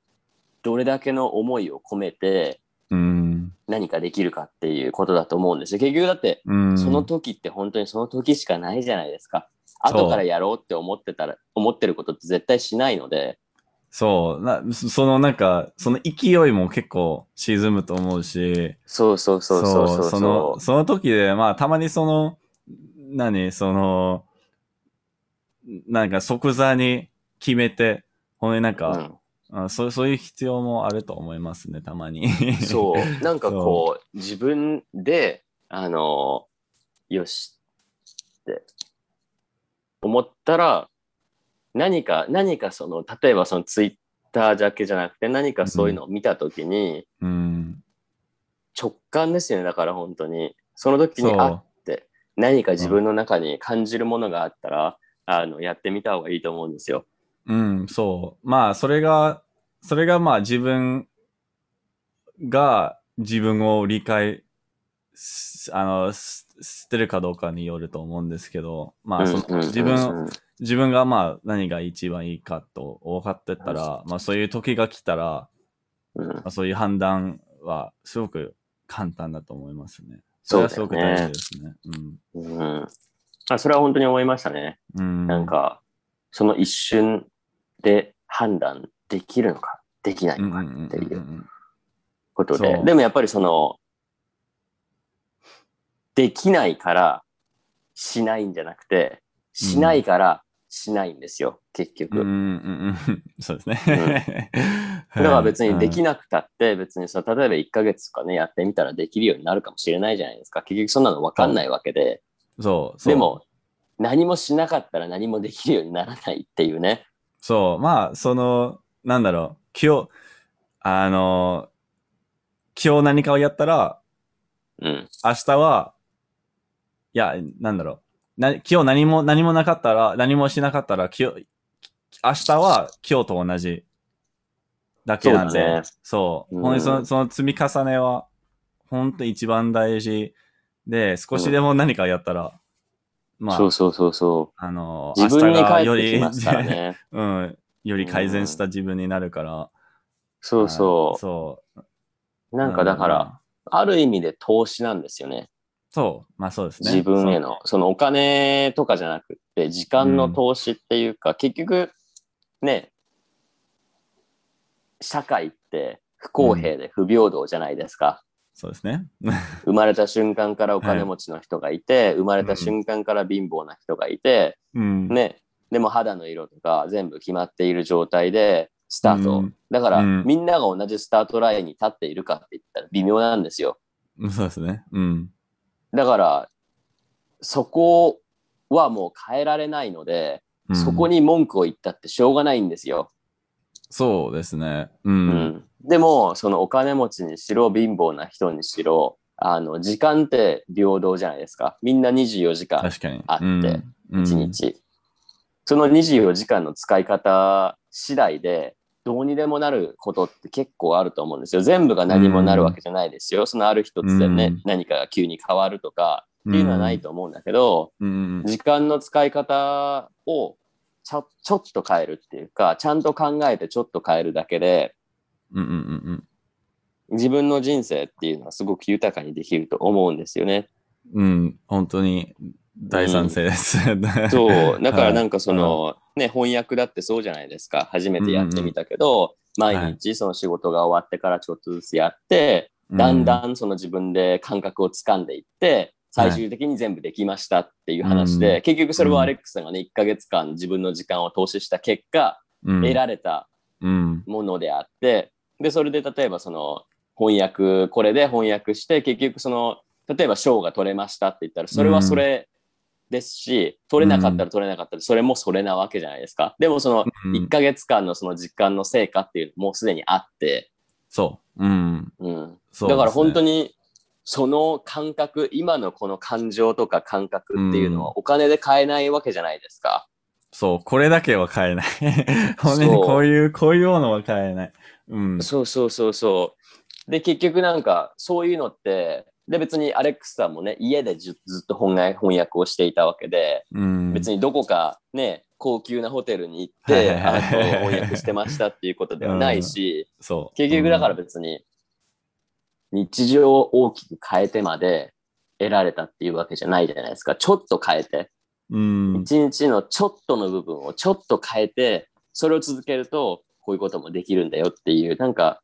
[0.62, 2.60] どれだけの思いを込めて
[2.90, 5.80] うん、何かできるかっていうことだと思うんですよ。
[5.80, 9.48] 結局だって、うん、その時って本当にその時しかないじゃないですか。
[9.80, 13.38] 後からやろうって思ってたら、思ってることって絶対しないので、
[13.96, 22.36] そう、な、そそのなんか、その勢いも結構沈むと思うし、そうそうそうそうそうその、その時で、まあ、たまにその、
[23.10, 24.24] 何、その、
[25.86, 28.02] なんか即座に決めて、
[28.38, 28.74] ほんでなん。
[28.74, 29.12] か、
[29.52, 32.26] あそうそういう必要もあると思いますね、たまに。
[32.26, 32.96] うん、そう。
[33.22, 36.48] なんかこう、自分で、あの、
[37.08, 37.60] よし
[38.40, 38.64] って
[40.02, 40.88] 思ったら、
[41.74, 43.94] 何か、何かその、例えばそのツイッ
[44.32, 47.82] ターだけじゃなくて、何かそういうのを見たときに、うん。
[48.80, 50.56] 直感ですよね、だから本当に。
[50.74, 57.06] その時に、あって、何か自分の中に感じるものがあったら、あの、やってみた方がいいと思うんですよ。
[57.46, 58.48] うん、そう。
[58.48, 59.42] まあ、それが、
[59.82, 61.08] それがまあ自分
[62.48, 64.42] が自分を理解
[65.14, 66.12] し、あの、
[66.88, 70.28] てるかどうかによると思うんですけど、まあ、その自分、
[70.60, 75.48] 自分がまあ何が一番いいかと分かってたら、まあそういう時が来たら、
[76.14, 78.54] うん、まあ、そういう判断はすごく
[78.86, 80.20] 簡単だと思いますね。
[80.42, 81.74] それはすごく大事ですね。
[82.34, 82.88] うん。
[83.48, 84.78] あそれは本当に思いましたね。
[84.94, 85.26] うん。
[85.26, 85.80] なん、か、
[86.30, 87.26] その一瞬
[87.82, 91.46] で判断できるのか、できないうんのかうんうんうんっていううん
[92.34, 93.76] ことで、でもやっぱりその、
[96.14, 97.22] できないから
[97.94, 102.20] しないんじゃなくて、しないからしないんですよ、結局。
[102.20, 103.22] うんうんうんうん。
[103.40, 104.50] そうですね。
[105.14, 110.62] だから別にできなくたって、別にその例えば1ヶ月とかね、やってみたらできるようになるかもしれないじゃないですか。
[110.62, 112.22] 結局そんなの分かんないわけで。
[112.58, 113.12] そうそう。
[113.12, 113.42] でも、
[113.98, 117.06] 何もしなかったら何もできるようにならないっていうね。
[117.38, 120.08] そう、まあ、その、なんだろう、今日、
[120.80, 121.68] あの、
[122.82, 124.00] 今日何かをやったら、
[124.82, 125.08] うん。
[125.24, 125.93] 明日は、
[127.14, 128.00] いや、なんだろ
[128.36, 131.46] う、な今日何も、何もなかったら、何もしなかったら、今日、
[132.24, 133.84] 明日は今日と同じ
[135.06, 138.26] だけなんで、そうだねそう、うん本当にそのその積み重ねは、
[138.90, 140.34] 本当に一番大事
[140.88, 142.58] で、少しでも何かやったら、
[143.38, 146.98] まあ、そうそうそうそあのう。、自分に明日が返ってきますからね。
[147.12, 149.70] うん、より改善した自分になるから。
[150.40, 151.16] そうそ。
[151.18, 155.48] そうなんかだから、、ある意味で投資なんですよね。
[155.94, 156.90] そう、まあそうですね。
[156.90, 157.60] 自分への。
[157.66, 161.92] そのお金とかじゃなくって、時間の投資っていうか、結局、
[162.62, 162.90] ね、
[165.00, 168.24] 社会って不公平で不平等じゃないですか。
[168.54, 169.06] そうですね。
[169.66, 175.06] 生まれた瞬間からお金持ちの人がいて、生まれた瞬間から貧乏な人がいて、うん。
[175.06, 179.38] ね、でも肌の色とか全部決まっている状態でスタート。
[179.38, 183.78] うんだから、うんみんなが同じスタートラインに立っているかって言ったら微妙なんですよ。
[184.30, 184.84] そうですね。
[184.90, 185.30] うん。
[185.94, 186.48] だから、
[187.40, 188.18] そこ
[188.68, 193.10] はもう変えられないので、うんそこに文句を言ったってしょうがないんですよ。
[193.90, 194.88] そうですね。
[195.04, 195.10] う。
[195.10, 195.64] うんん。
[195.82, 201.76] でも、そのお金持ちにしろ、貧乏な人にしろ、あの、時間って平等じゃないですか。
[201.82, 202.82] みんな24時間。
[203.26, 204.34] あってうん1。
[204.36, 204.80] 日。
[205.66, 208.74] その24時間の使い方次第で、
[209.04, 211.62] どうにでもなることって結構あると思うんですよ。
[211.62, 213.46] 全部が何もなるわけじゃないですよ。
[213.46, 218.42] そのある一つでね、うん何かが急に変わるとかっていうのはないと思うんだけど、うん。
[218.46, 220.56] 時間の使い方を
[221.02, 224.94] ちょちょっと変えるっていうか、ちゃんと考えてちょっと変えるだけで、
[225.52, 225.72] うんうんう
[226.12, 226.24] ん
[227.10, 230.68] 自分の人生っていうのはすごく豊かにできると思うんですよね。
[231.12, 231.24] うん。
[231.24, 231.56] うん。
[231.66, 232.34] 本当に
[232.78, 233.78] 大賛成です。
[234.30, 234.82] そう。
[234.82, 237.88] だからなんか、かその、ね、翻訳だってそうじゃないですか。
[237.90, 253.48] 初めてやってみたけど、毎日その仕事が終わってからちょっとずつやって、だんだんその自分で感覚をつかんでいって、最終的に全部できましたっていう話で、うん結局それはアレックスさんがね、1ヶ月間自分の時間を投資した結果、うん、得られた
[253.80, 254.22] うん。
[254.26, 256.82] ものであって、で、それで例えばその
[257.16, 262.48] 翻訳、これで翻訳して、結局その、例えば賞が取れましたって言ったら、それはそれ
[263.14, 266.56] ですし、取れなかったら取れなかったら、それもそれなわけじゃないですか。
[266.58, 270.72] でもそのうん1ヶ月間のその実感の成果っていうのもうすでにあって、
[271.08, 271.64] そう。
[271.64, 272.12] うん。
[272.18, 272.58] うん。
[272.72, 273.44] そうだから本当に。
[273.44, 273.74] に、
[274.24, 280.08] その感覚、今のこの感情とか感覚っていうのはお金で買えないわけじゃないですか。
[280.50, 280.84] そう。
[280.84, 281.86] これだけは買えない。
[282.58, 284.72] 本当にそうこういう、こういうものは買えない。
[285.08, 285.42] うん。
[285.42, 286.56] そうそうそうそ
[287.06, 287.10] う。
[287.10, 294.12] で、結局なんか、そういうのって、で、別にアレックスさんもね、家でずずっと翻訳翻訳をしていたわけで、うん。
[294.12, 300.56] 別にどこかね、高級なホテルに行っはいて、あの翻訳してましたっていうことではないし、そう。
[300.56, 301.64] 結局だから別に、
[302.92, 305.12] 日常を大きく変えてまで
[305.58, 307.36] 得られたっていうわけじゃないじゃないですか。
[307.36, 308.30] ちょっと変えて、
[308.70, 309.20] うん。
[309.22, 315.60] 一日のちょっとの部分をちょっと変えて、それを続けると、こういうこともできるんだよっていう、なんか、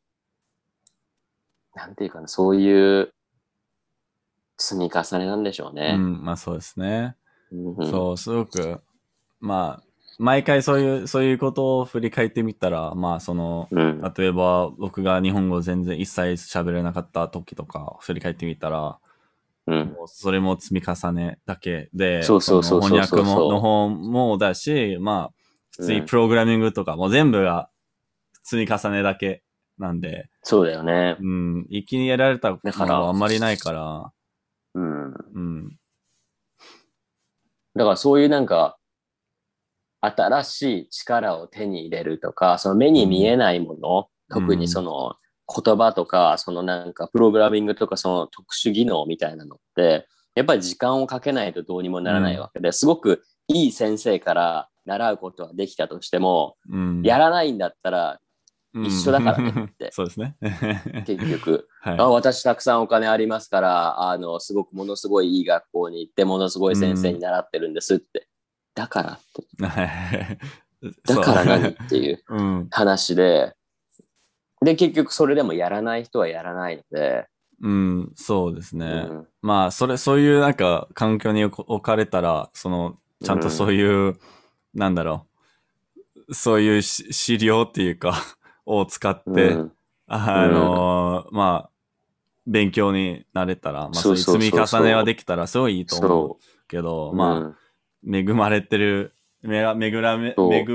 [1.73, 3.13] なんていうかな、そういう
[4.61, 5.95] 積み重ねなんでしょううね。
[5.95, 6.23] ん。
[6.23, 7.15] まあそうですね。
[7.51, 8.79] うんそう、すごく、
[9.39, 9.83] まあ、
[10.19, 14.13] 毎回そういう、そういうことを振り返ってみたら、まあその、うん。
[14.15, 18.99] 例えば僕が日本語全然一切喋れなかった時とか振り返ってみたら、
[19.65, 19.95] うん。
[20.05, 25.33] それも積み重ねだけで、そうそうそう翻訳もの方もだし、まあ、
[25.71, 27.69] 普通にうんプログラミングとかも全部が
[28.43, 29.41] 積み重ねだけ
[29.79, 31.17] なんで、そうだよね。
[31.19, 34.11] うん、一気にやられたことだからはあんまりないから、
[34.75, 35.13] うん。
[35.33, 35.69] うん、
[37.75, 38.77] だからそういうなんか、
[40.01, 45.15] 新しい力を手に入れるとか、その目に見えないもの、特にその
[45.47, 57.01] 言葉とか、そのなんかプログラミングとかその特殊技能みたいなのって、やっぱり時間をかけないとどうにもならないわけで、すごくいい先生から習うことはできたとしても、うん。
[57.03, 58.17] やらないんだったら、うん
[58.73, 60.37] 一緒だからねって そうですね。
[61.05, 61.67] 結局。
[61.81, 68.27] はいあ私たくさんお金ありますから、あの、すごくものすごいいい学校に行って、ものすごい先生に習ってるんですって。
[68.75, 69.43] だからって。
[69.65, 70.37] はい。
[71.05, 72.67] だから何っていううん。
[72.69, 73.55] 話で、
[74.63, 77.27] で、結局それでもやらない人はやらないので、
[77.63, 79.07] うん、そうですね。
[79.09, 84.19] うんまあ、それ、そういうなんか環境に置置かれたら、その、ちゃんとそういう、
[84.73, 85.27] なんだろ
[86.27, 88.15] う、そういうし資料っていうか、
[88.65, 89.71] を使って、うん。
[90.07, 91.69] あのーまあ、
[92.45, 97.15] 勉強になれたら、まあ、そういう積み重ねはできたら、すごいいいと思うそけど、う。
[97.15, 98.15] まあ、うん。
[98.15, 100.65] 恵まれてる、めがめぐらめ、恵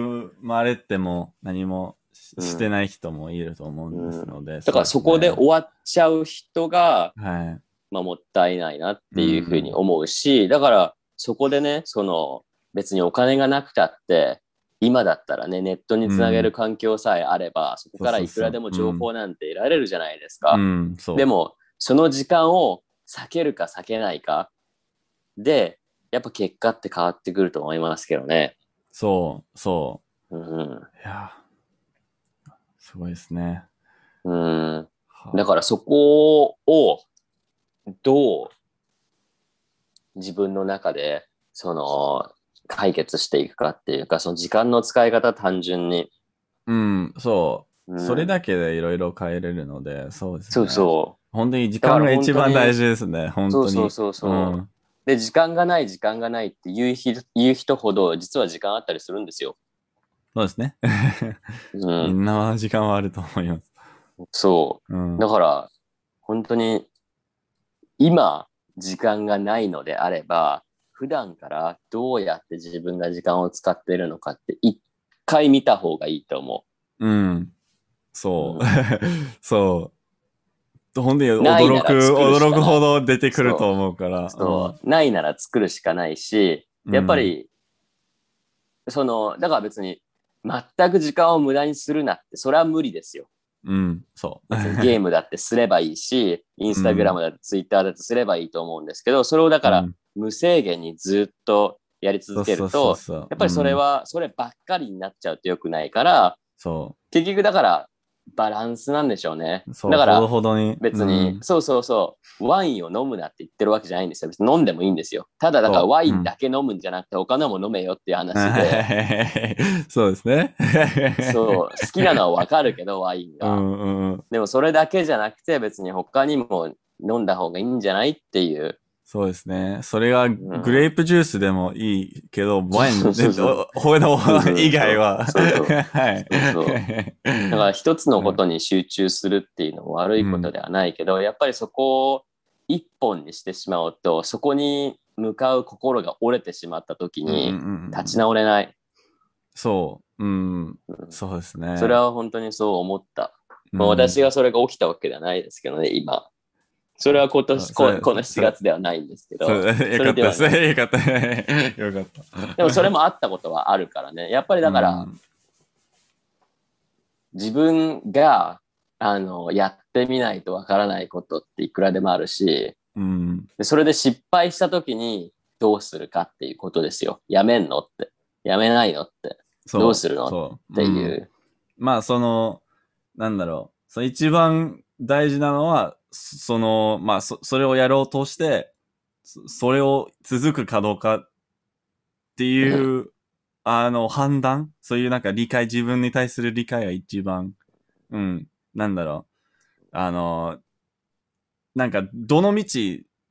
[0.41, 4.61] まれても何もしてない人もいると思うんですので。
[4.61, 7.61] だからそこで終わっちゃう人が、はい。
[7.91, 12.43] まあ、もったいないなっていうふうに思うし、だからそこでね、その
[12.75, 14.41] 別にお金がなくたって、
[14.81, 20.59] 今だったらね、ネットにつなげる環境さえあれば、そこからいくらでも情報なんて得られるじゃないですか。
[21.17, 24.51] でも、その時間を避けるか避けないか
[25.39, 25.79] で、
[26.11, 28.57] やっぱ結果って変わってくると思いますけどね。
[28.93, 30.61] そう、そうん。
[30.61, 30.91] う。
[31.05, 31.33] いや、
[32.79, 33.65] すごいですね。
[34.25, 34.89] うん。
[35.09, 37.01] はだからそこを
[38.03, 38.49] どう
[40.17, 42.33] 自分の中でその
[42.67, 46.11] 解決していくかっていうか、その時間の使い方単純に。
[46.67, 47.95] うん、そう。
[47.95, 50.53] うんそれだけでいろいろ変えれるので、そうですね。
[50.53, 53.31] そうそ本当に時間が一番大事ですね、う。
[53.31, 53.71] 本当に。
[53.71, 54.57] そうそうそうそう。
[54.57, 54.69] ん
[55.05, 59.57] で、時間がない、時間がないって言う人言う人ほど実は時間あったりするんですよ。
[60.35, 60.77] そうですね。
[61.75, 62.23] う みん。
[62.23, 63.73] んなは時間はあると思います。
[64.33, 64.95] そう。
[64.95, 65.19] うん。
[65.19, 65.71] だから、
[66.21, 66.89] 本当に、
[67.99, 70.65] 今、時間がないのであれば、
[70.97, 74.81] 普段からどうやって自分が時間を使っているのかって、一
[75.27, 76.65] 回見た方がいいと思
[77.01, 77.53] うん。
[78.15, 78.65] そう。
[78.65, 78.67] う
[79.43, 79.93] そ
[80.95, 81.01] う。
[81.03, 84.25] 本当に驚く、驚くほど出てくると思うから。
[84.25, 84.31] う。
[84.31, 84.89] そう。
[84.89, 87.51] ないなら作るしかないし、うんやっぱ、り、
[88.89, 90.01] その、だから別に、
[90.43, 93.29] 全く時間を無駄にするなって、それは無理ですよ。
[93.67, 94.55] うん、そう。
[94.81, 107.89] ゲームだってすればいいし、 インスタグラムだってツイッターだってすればいいと思うんですけど、それをだからうん無制限にずっとやり続けると、やっぱりそれ、は、そればっかりになっちゃうと良くないから、そ結局だから
[108.35, 109.65] バランスなんでしょうね。
[109.67, 109.91] う。
[109.91, 110.21] だから。
[110.81, 114.31] 別に、うんそうそうそう、ワインを飲むなって言ってるわけじゃないんですよ。
[114.31, 115.27] 別に飲んでもいいんですよ。
[115.39, 119.57] ただだからワインだけ飲むんじゃなくて他のも飲めよっていう話で、
[119.89, 120.55] そうですね。
[121.33, 123.49] そう、好きなのはわかるけど、ワインうが。
[123.55, 124.25] んうんうん。
[124.31, 128.79] でもそれだけじゃなくて別に他にも飲んだ方がいいんじゃないっていう。
[129.09, 129.79] そうですね。
[129.85, 133.03] それがんグレープジュースでもいいけど、ワイン
[134.19, 135.25] ほの以外は。
[135.25, 136.27] はい。
[137.23, 142.25] だから一つのことに集中するっていうのも悪いことではないけど、やっぱりそこを
[142.67, 147.55] 一本にしてしまうと、そこに向かう心が折れてしまった時に
[147.93, 148.75] 立ち直れない。
[149.55, 150.25] そう。
[150.25, 150.67] うん。
[150.67, 150.77] うん
[151.11, 151.77] そうですね。
[151.77, 153.39] それは本当にそう思った。
[153.73, 156.29] 私がそれが起きたわけではないですけどね、今。
[156.99, 160.69] それは今年、ここの7月ではないんですけど、よかったれですね。
[160.69, 160.99] よかった。
[161.83, 162.05] よかっ
[162.49, 162.55] た。
[162.55, 164.31] でもそれもあったことはあるからね。
[164.31, 165.21] やっぱりだから、うん
[167.37, 168.61] 自分が
[168.99, 173.47] あのやってみないとわからないことっていくらでもあるしうん。
[173.59, 177.21] でそれで失敗した時にどうするかっていうことですよ。
[177.29, 178.11] やめんのって。
[178.43, 179.39] やめないのって。
[179.67, 181.31] そどうするのっていう。
[181.79, 182.63] まあ、その、
[183.17, 183.93] なんだろう。
[183.93, 188.73] その一番大事なのは、そその、まあ、そ、それをやろうとして、
[189.23, 191.29] そそれを続くかどうかっ
[192.37, 193.11] ていう、
[193.65, 194.73] あの、判断？
[194.81, 197.53] そういうなんか理解、自分に対する理解が一番、
[198.11, 199.27] うん、なんだろ
[199.83, 199.87] う。
[199.93, 200.59] あの、
[201.75, 202.65] なんか、どの道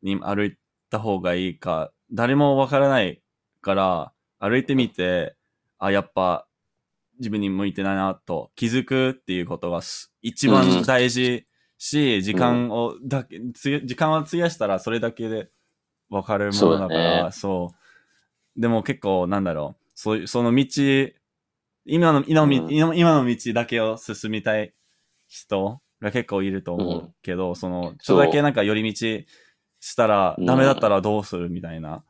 [0.03, 0.57] に歩い
[0.89, 3.21] た方がいいか、誰もわからない
[3.61, 5.35] から、歩いてみて、
[5.79, 6.47] あ、やっぱ、
[7.19, 11.47] 自分に向いてないなと気づくっていうことがす一番大事
[11.77, 15.49] し、時間をだけ、時間を費やしたらそれだけで
[16.09, 17.71] わかるものだから、そ
[18.57, 20.65] う,、でも結構なんだろう、そういう、その道、
[21.85, 24.73] 今の、今の今今の道だけを進みたい
[25.27, 29.25] 人が結構いると思うけど、その、ちょっとだけなんか寄り道
[29.79, 32.03] したら、うんダメだったらどうするみたいな。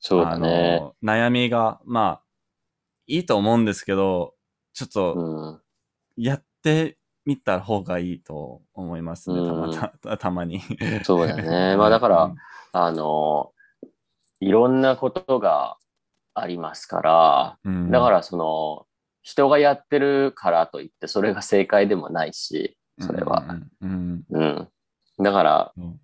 [0.00, 0.94] そうだね。
[1.02, 2.22] あの、悩みが、まあ、
[3.06, 4.34] いいと思うんですけど、
[4.74, 5.62] ちょっうと、ん。
[6.16, 10.60] やってみた方がいいと思いますね、たまたたたまに。
[11.04, 11.76] そうだね。
[11.76, 12.34] まあだから、
[12.72, 13.52] あの、
[14.40, 15.76] いろんなことが
[16.34, 18.86] ありますから、うん、だからその、
[19.22, 23.44] 人がやってるからといってそれが正解でもないし、それは。
[23.48, 23.70] うん。
[23.80, 24.24] うん。
[24.30, 24.68] うん。
[25.18, 26.00] だから、うん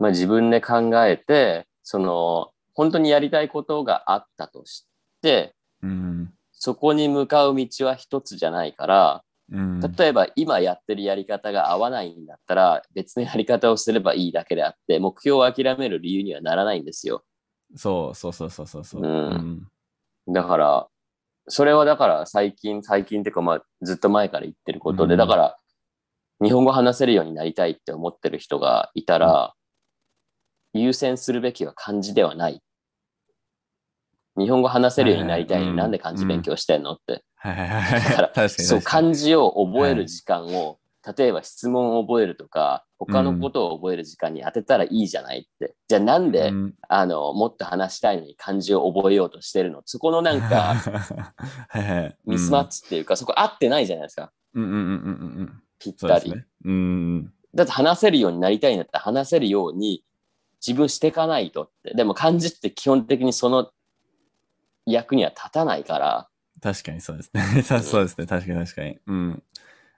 [0.00, 4.86] まあ自分で考えて、その、本当にやりたいことがあったとし
[5.20, 6.32] て、うん。
[6.52, 9.22] そこに向かう道は一つじゃないから、うん。
[9.50, 17.24] 例えば今やってるやり方が合わないんだったら、別のやり方をすればいいだけであって、目標を諦める理由にはならないんですよ。
[17.74, 19.02] そうそうそうそうそうそう。
[19.02, 19.66] うん
[20.28, 20.86] だから、
[21.48, 25.56] それはだから最近、最近っていうかまあずっと前から言ってることで、うんだから、
[26.42, 29.54] 日本語話せるようになりたいって思ってる人がいたら、
[30.72, 32.62] 優先するべきは漢字ではない。
[34.40, 37.22] 日本語話せるようになりたいなんで漢字勉強してんのって。
[37.44, 38.82] だからそう。
[38.82, 40.78] 漢字を覚える時間を、
[41.16, 45.74] 例えば質問を覚えるとか、他のことを覚える時間に当てたらいいじゃないって。
[45.88, 49.82] じゃあなんで、うんあの、もっと話したいのに漢字を覚えようとしてるの？
[49.86, 50.74] そこのなんか。
[52.26, 54.32] ミスマッチっていうか、そこ合ってないじゃないですか。
[54.54, 55.62] うんうんうんうんうんうん。
[55.78, 56.34] ぴったり。
[56.64, 57.32] うん。
[57.54, 60.04] だって話せるようになりたいんだったら話せるように
[60.64, 61.94] 自分していかないとって。
[61.94, 63.70] でも漢字って基本的にその
[64.86, 66.28] 役には立たないから、
[66.62, 67.42] 確かにそうですね。
[67.62, 68.26] さそうですね。
[68.26, 68.98] 確かに確かに。
[69.06, 69.42] うん。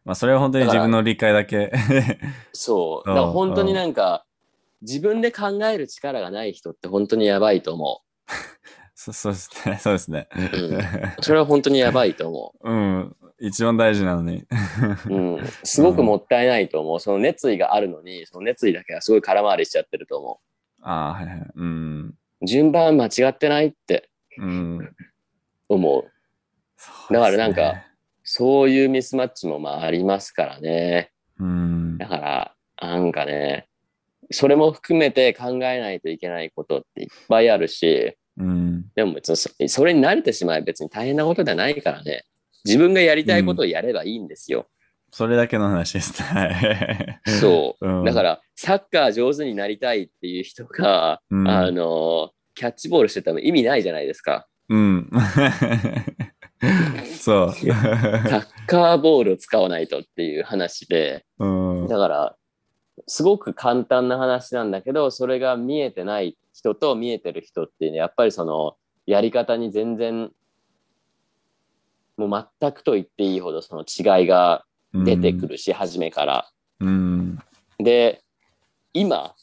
[0.04, 1.72] まあ、それは本当に自分の理解だけ。
[2.52, 3.08] そう。
[3.10, 4.24] うんだから本当になんか、
[4.80, 8.02] 自分で考える力がない人って本当にやばいと思
[8.94, 9.78] そそうですね。
[9.78, 10.28] そうですね。
[10.36, 10.40] う。
[10.40, 10.80] うん。
[11.20, 13.16] それは本当にやばいと思うん。
[13.38, 14.44] 一番大事なのに。
[15.08, 15.14] う。
[15.14, 15.46] うん。
[15.64, 17.00] すごくもったいないと思う。
[17.00, 20.40] その熱意があるのに、その熱意だけはすごい空回りしちゃってると思
[20.82, 21.50] ああ、はいはい。
[21.54, 22.14] うん。
[22.40, 22.46] う。
[22.46, 24.94] 順番間違ってないってうん。
[25.68, 26.10] 思う。
[26.76, 27.84] そうだからなんか、
[28.24, 31.12] そういうミスマッチもまあありますからね。
[31.38, 31.98] うん。
[31.98, 33.68] だから、なんかね、
[34.30, 38.84] それも含めて考えないといけないことっていっぱいあるし、うん。
[38.94, 42.24] でも別にそそれに慣れてしまえば別に大変なことではないからね。
[42.64, 44.68] 自分がやりたいことをやればいいんですよ。
[45.10, 46.14] それだけの話です。
[47.40, 47.86] そう。
[47.86, 54.46] うんだから、サッカー上手になりたいっていう人が、うんあの、キャッチボールしてても意味ないじゃないですか。
[54.68, 55.10] うん。
[57.18, 57.52] そう。
[57.52, 61.46] サッカーボールを使わないとっていう話で、う
[61.84, 61.88] ん。
[61.88, 62.36] だから、
[63.06, 68.76] すごく簡単な話なんだけど、それが見えてない人と見えてる人っていうのは、やっぱりその、
[69.06, 70.30] やり方に全然、
[72.16, 76.50] もう全くと言っていいほどその違いが出てくるし、初めから。
[76.80, 77.38] うん。
[77.78, 78.22] で、
[78.92, 79.34] 今、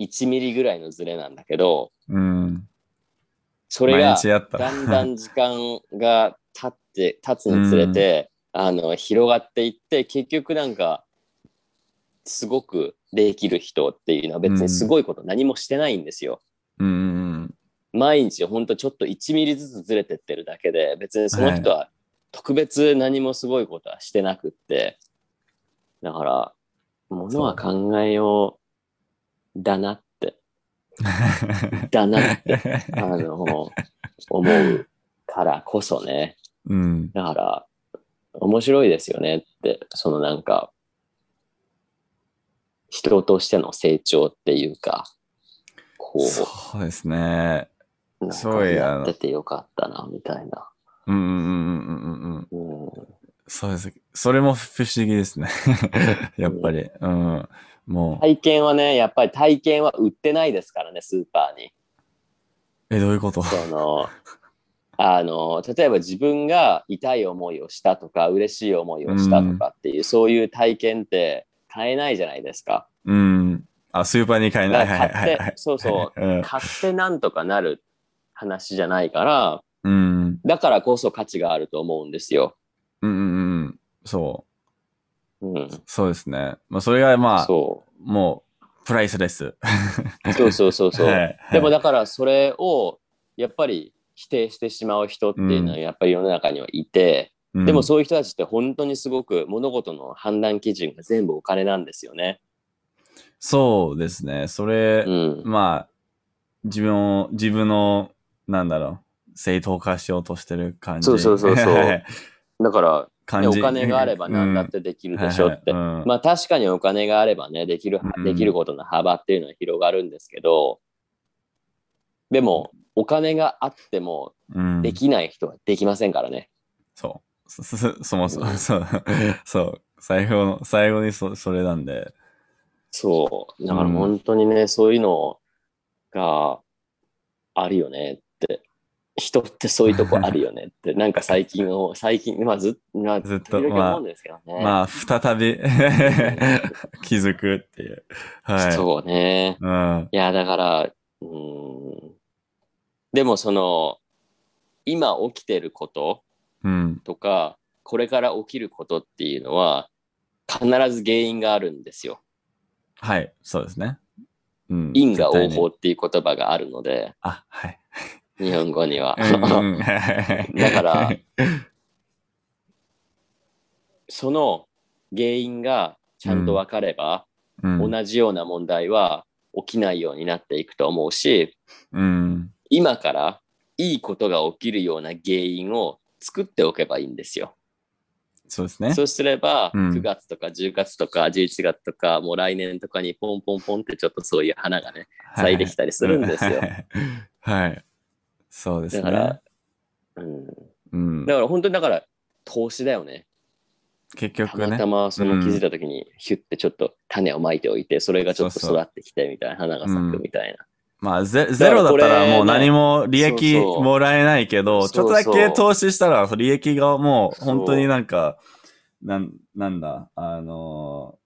[0.00, 2.68] 1ミリぐらいのズレなんだけど、うん。
[3.68, 11.04] それがだんだん時間が経って、経つにつれて、あの、広がっていって、結局なんか、
[12.24, 16.40] すごくできる人っていうのは別にすごいこと何もしてないんですよ。
[16.78, 17.54] うん。
[17.92, 21.88] 毎日ほんとちょっと1ミリずつずれてってるだけで、別にその人は
[22.32, 24.98] 特別何もすごいことはしてなくって、
[26.02, 26.52] だから、
[27.08, 28.65] ものは考えよう
[29.56, 30.36] だなって、
[31.90, 32.60] だなって、
[32.94, 33.72] あの、思
[34.30, 34.88] う
[35.26, 36.36] からこそね。
[36.66, 37.10] うん。
[37.12, 37.66] だから、
[38.34, 40.70] 面白いですよねって、そのなんか、
[42.90, 45.04] 人としての成長っていうか、
[45.98, 47.68] こそうですね。
[48.20, 50.68] う、なんすごかいあのやっててよかったな、みたいな。
[51.06, 52.86] うんうんうんうんうんうん。
[52.86, 53.06] うん、
[53.46, 53.92] そうです。
[54.14, 55.48] それも不思議ですね。
[56.36, 56.90] やっぱり。
[57.00, 57.48] うん。
[57.86, 58.20] もう。
[58.20, 61.72] 体験はね、やっぱり体験は売ってないですからね、スーパーに。
[62.90, 63.42] え、どういうこと？
[63.42, 64.08] その、
[64.96, 72.88] あの、例えば自分が痛い思いをしたとか、嬉しい思いをしたとかっていう、そういう体験って買えないじゃないですか。
[73.04, 73.64] うん。
[73.92, 74.86] あ、スーパーに買えない。
[74.86, 76.42] 買って、そうそう、うん。
[76.42, 77.82] 買ってなんとかなる
[78.34, 80.40] 話じゃないから、うん。
[80.44, 82.56] だからこそ価値があると思うんですよ。
[83.02, 83.80] うんうんうん。
[84.04, 84.50] そう。
[85.42, 85.82] うん。
[85.86, 86.56] そうですね。
[86.68, 89.46] まあ、それがまあ、そもう、プライスレス。
[89.46, 90.32] う。
[90.32, 91.06] そうそうそうそう。
[91.06, 92.98] はいはいでもだからそれを、
[93.36, 102.40] やっぱり否定してしまう人っていうのはやっぱり世の中にはいて、でもうんそういう人たちって本当にすごく物事の判断基準が全部お金なんですよね。
[103.38, 104.48] そうですね。
[104.48, 105.42] それ、うん。
[105.44, 105.88] まあ、
[106.64, 108.10] 自分を、自分の、
[108.48, 111.06] なんだろう、正当化しようとしてる感じ。
[111.06, 112.04] そうそうそうそうはい
[112.58, 113.60] だから、ね感じ。
[113.60, 115.72] お金があれば何だってできるでしょって。
[115.72, 120.80] うんはいはいうんまあ確かにお金があればね、できるう、んできることの幅っていうのは広がるんですけど、
[122.30, 126.48] でも、お金があってもうんできない人はできませんからね。
[126.94, 127.50] そう。
[127.50, 128.86] そ、そそもそも、うんそう。
[129.44, 129.82] そう。
[130.00, 132.14] 最後の、最後にそ、それなんで。
[132.90, 133.66] そう。
[133.66, 135.38] だからうん本当にね、そういうの
[136.12, 136.60] が
[137.54, 138.25] あるよねって。
[139.16, 144.62] 人ってそういうとこあるよねって、 なんか最近を、最近、まあず,、まあ、ずっと時々思うんですけどね。
[144.62, 145.56] まあ、再び
[147.02, 148.04] 気づくっていう。
[148.42, 148.72] はい。
[148.72, 149.56] そうね。
[149.60, 150.08] うん。
[150.12, 152.12] いや、だから、うーん。
[153.12, 153.98] でもその、
[154.84, 156.22] 今起きてること
[156.62, 157.00] うん。
[157.02, 159.88] とか、これから起きることっていうのは、
[160.46, 162.20] 必ず原因があるんですよ。
[162.96, 163.32] はい。
[163.42, 163.98] そうですね。
[164.68, 164.90] うん。
[164.94, 167.80] 因果応報っていう言葉があるので、あ、はい。
[168.38, 169.16] 日本語には。
[169.18, 171.10] だから、
[174.08, 174.68] その
[175.14, 177.26] 原因がちゃんと分かれば、
[177.62, 179.24] うん、同じような問題は
[179.54, 181.56] 起きないようになっていくと思うし、
[181.92, 182.52] うん。
[182.68, 183.40] 今から
[183.78, 187.56] いいことが起きるような原因を作っておけばいいんですよ。
[188.48, 188.94] そうですね。
[188.94, 196.60] そうすれば、うん9月とか10月とか11月とか、もう来年とかにポンポンポンってちょっとそういう花がね、咲いてきたりするんですよ。
[197.40, 197.84] はい。
[198.56, 198.62] はい。
[198.62, 199.02] そうですね。
[199.02, 199.40] だから、
[200.16, 200.46] うん。
[200.92, 202.04] うんだ、から本当にだから、
[202.44, 203.26] 投資だよね。
[204.10, 204.66] た結局ね。
[204.68, 210.66] またまその気づいた時に、ヒュッてちょっと種をまいておいて、それがちょっと育ってきてみたいな、花が咲くみたいな。
[210.98, 218.38] まあゼ、ゼロだったらもう何も利益もらえないけど、ちょっとだけ投資したら利益がもう本当になんか、
[219.02, 221.18] なん、なんだ、あの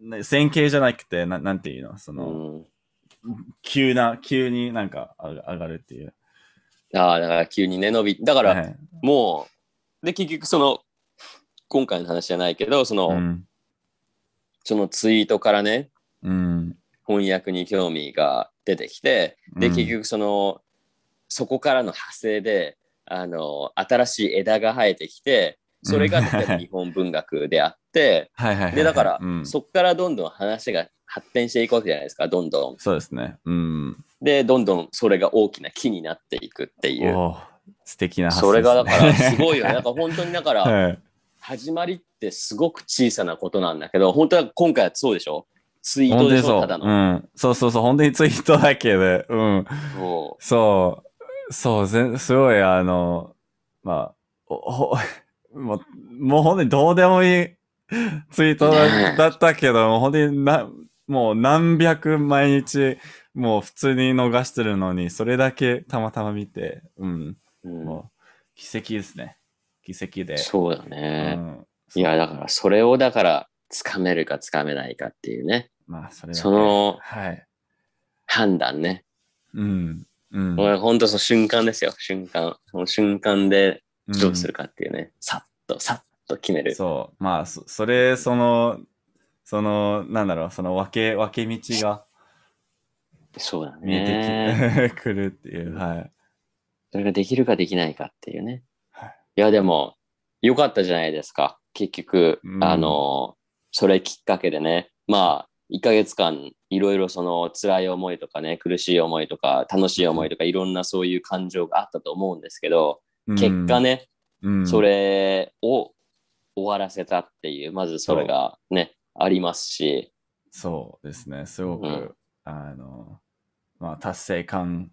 [0.00, 1.98] ー、ね線形じゃなくて、ななんていうの？
[1.98, 2.66] そうの、ん。
[3.62, 6.14] 急な、急になんか上が上がるっていう。
[6.94, 9.48] ああ、だから急にね、伸び、だから、はいも
[10.02, 10.80] う、で、結局その、
[11.68, 13.44] 今回の話じゃないけど、その、うん。
[14.64, 15.90] そのツイートからね、
[16.22, 16.76] うん。
[17.06, 20.60] 翻訳に興味が出てきて、で、うん結局その、
[21.28, 28.76] そこからの派生で、あの、新しい枝が生えてきて、それがうん例えば日本文学であって、 はいはいはいはい。
[28.76, 32.76] で、だから、うん、そこからどんどん話が発展していくわけじゃないですか、どんどん。
[32.78, 33.36] そうですね。
[33.44, 34.04] うん。
[34.22, 37.34] で、どんどんそれが大きな木になっていくっていう。
[37.84, 39.70] 素敵な発それがだからすごいよね。
[39.70, 39.74] ね。
[39.76, 40.98] だから本当にだから、はい。
[41.38, 45.46] 始まりってすごく小さなことなんだけど、本当は今回はそうでしょ？
[45.82, 46.60] ツイートでしょ？
[46.62, 46.86] ただの。
[46.86, 47.28] うん。
[47.34, 47.82] そうそうそう。
[47.82, 49.26] 本当にツイートだけで。
[49.28, 49.66] うん。
[49.98, 51.02] そそ
[51.50, 51.52] う。
[51.52, 53.34] そう、ぜすごい、あの、
[53.82, 54.14] まあ、
[54.46, 54.96] おほ
[55.54, 57.48] もう、もう本当にどうでもいい
[58.30, 60.66] ツイートだ,、ったけど、本当にな、
[61.12, 62.96] もう何百毎日、
[63.34, 67.36] もう普通に逃してるのに、それだけたまたま見て、うん。
[67.64, 67.68] う。
[67.68, 68.20] うんもう、
[68.54, 69.36] 奇跡ですね。
[69.84, 70.38] 奇跡で。
[70.38, 71.34] そうだうね。
[71.34, 71.66] ん。
[71.94, 77.46] いや、だからそれをだから、つかめるかつかめないかっていうね、まあ、それそのはい。
[78.26, 79.04] 判断ね。
[79.52, 80.06] うん。
[80.30, 80.56] うん。
[80.56, 82.56] もう本当その瞬間ですよ、瞬間。
[82.64, 86.74] その瞬間でうんどうするかっていうね、さっと、さっと決める。
[86.74, 87.22] そう。
[87.22, 88.80] まあ、そそれ、その、
[89.44, 92.04] その、なんだろう、その分け、分け道が
[93.38, 94.90] そうだ見えね。
[94.90, 96.12] てき、 くるっていう、はい。
[96.90, 98.62] それができるかできないかっていうね。
[98.90, 99.96] はいいや、でも、
[100.42, 101.58] よかったじゃないですか。
[101.72, 103.36] 結局、うんあの、
[103.70, 114.08] それきっかけでね、まあ、1ヶ月間、いろいろその辛い思いとかね、苦しい思いとか、楽しい思いとか、いろんなそういう感情があったと思うんですけど、結果ね、
[114.42, 115.92] うん、それを
[116.54, 120.12] 終わらせたっていう、まずそれがね、ありますし、
[120.52, 122.14] そうですね、すごく、うん。
[122.44, 123.18] あの、
[123.80, 124.90] まあ、達成感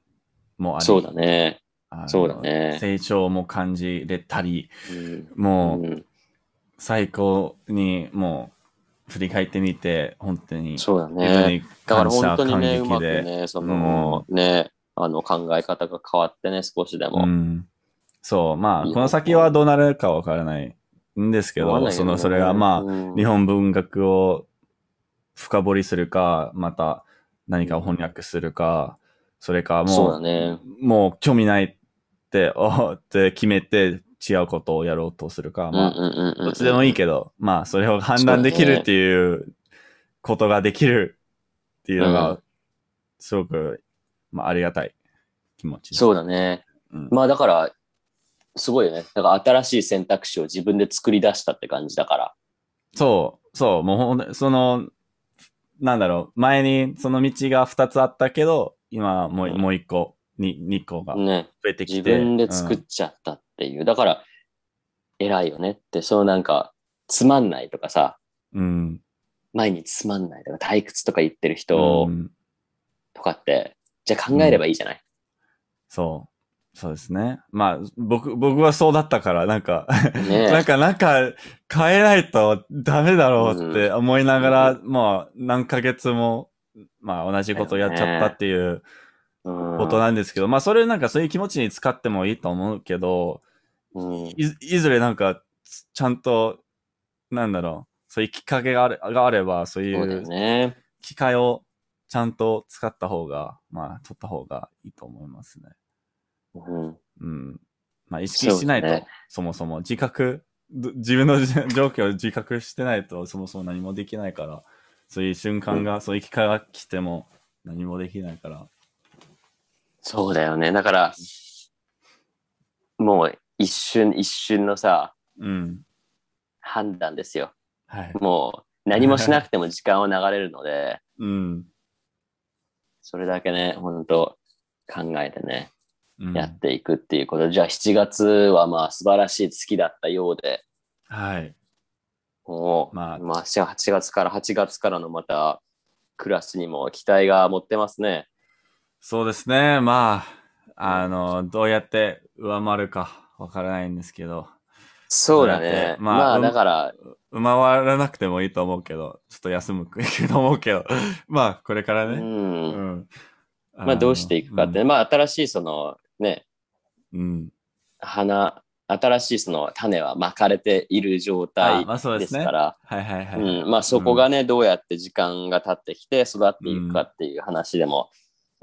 [0.57, 1.61] もあり、そうだね。
[2.07, 2.78] そうだね。
[2.80, 5.28] 成長も感じれたり、うん。
[5.36, 6.05] もう、うん。
[6.78, 8.51] 最高に、も
[9.07, 11.59] う、振り返ってみて、本当に、そうだね。
[11.59, 17.24] にだから本当にね、うまく感激で、ね、そのね、あの考え方が変わってね、少しでも。
[17.24, 17.67] うん、
[18.22, 20.76] そう、まあ、この先はどうなるかわからない
[21.20, 23.16] んですけど、その、それが、まあ、うん。
[23.16, 24.47] 日本文学を
[25.36, 27.03] 深掘りするか、また
[27.47, 28.97] 何かを翻訳するか、
[29.39, 30.60] それかもう、だね。
[30.82, 31.76] もう興味ないっ
[32.30, 39.53] て、 おって決めて違うことをやろうとするか、まあ、どどっちでもいいけど、まあ、それを判断できるっていう
[40.22, 41.18] ことができる
[41.80, 42.43] っていうのうがん、
[43.18, 43.82] すごく、
[44.32, 44.93] まあ、ありがたい
[45.57, 45.95] 気持ち。
[45.95, 46.66] そうだね。
[46.91, 47.07] うん。
[47.12, 47.72] まあだから、
[48.56, 49.04] すごいよね。
[49.14, 52.34] だから新しい選択肢を自分で作り出したって感じだから。
[52.95, 54.88] そう、そう、もうほんとその、
[55.80, 61.50] なんだろう、前にその道が2つあったけど、今もう,、うんもう1個、に2個がね。
[61.64, 62.10] 増えてきて。
[62.12, 63.86] 自分で作っうんちゃったっていう。
[63.86, 64.24] だから、
[65.20, 66.74] 偉いよねって、そのなんか、
[67.08, 68.18] つまんないとかさ、
[68.54, 69.02] うん。
[69.54, 72.32] 前につまんないとか退屈とか言ってる人うん
[73.14, 73.76] とかって、
[74.06, 75.02] じゃあ考えればいいじゃない。
[75.89, 76.28] そう。
[76.28, 76.28] そ
[76.88, 77.39] うですね。
[77.51, 79.86] まあ、僕、僕はそうだったから、なんか、
[80.30, 81.34] ね なんか、なんか、
[81.71, 86.49] 変えないとダメだろうって思いながら、まあ、何ヶ月も、
[87.01, 88.82] まあ、同じことやっちゃったっていう
[89.43, 93.41] うんことなんですけど、まあそれなんかそういう気持ちに使ってもいいと思うけど、
[93.95, 95.41] うんいいずれなんか
[95.93, 96.59] ちゃんと、
[97.32, 100.75] なんだろう、そういうきっかけがあれがあれば、そういそう。
[101.01, 101.63] 機会を
[102.09, 105.69] ちゃんと使った方が、まあ取った方がいいと思いますね。
[106.68, 106.97] うん。
[107.22, 107.60] うん。
[108.10, 114.64] まあ意識しないと、そ,、そうですもそも自覚、ど自分の状況を自覚してないと、そもそも何もできないから、
[115.07, 117.28] そういう瞬間が、そういう機会が来ても
[117.64, 118.68] 何もできないから。
[120.01, 120.72] そうだよね。
[120.72, 121.14] だから、
[122.97, 125.82] もう一瞬一瞬のさ、うん。
[126.60, 127.51] 判断ですよ。
[127.88, 128.14] はい。
[128.20, 131.66] もう何もしなくても時間は流れるので、 うん。
[133.01, 134.38] それだけね、本当
[134.88, 135.78] 考えてね、うん
[136.34, 137.49] やっていくっていうこと。
[137.49, 140.63] じゃあ7月はまあ素晴らしい月だったようで、
[141.07, 141.55] はい。
[142.45, 145.61] もう、まあまあ、じゃあ8月から8月からのまた
[146.17, 148.28] クラスにも期待が持ってますね。
[148.99, 149.80] そうですね。
[149.82, 150.26] ま
[150.76, 154.47] あ、あの、どうやって上回るかわからないんですけど、
[155.07, 155.95] そうだね。
[155.97, 156.93] てまあまあ、うんだから、
[157.32, 159.88] 上回らなくてもいいと思うけど、ちょっと休む
[160.28, 160.86] と思うけど、
[161.28, 162.11] まあ、これからう。
[162.11, 162.17] ね。
[162.17, 163.09] うんん。
[163.76, 166.45] まあ、どうしていくかって、まあ、新しいそのね、
[167.13, 167.49] うん。
[167.99, 173.41] 花、新しいその種は巻かれている状態ですすから、はいはいはい。
[173.41, 178.09] うん、まあそこがね、どうやって時間が経ってきて育っていくかっていう話でも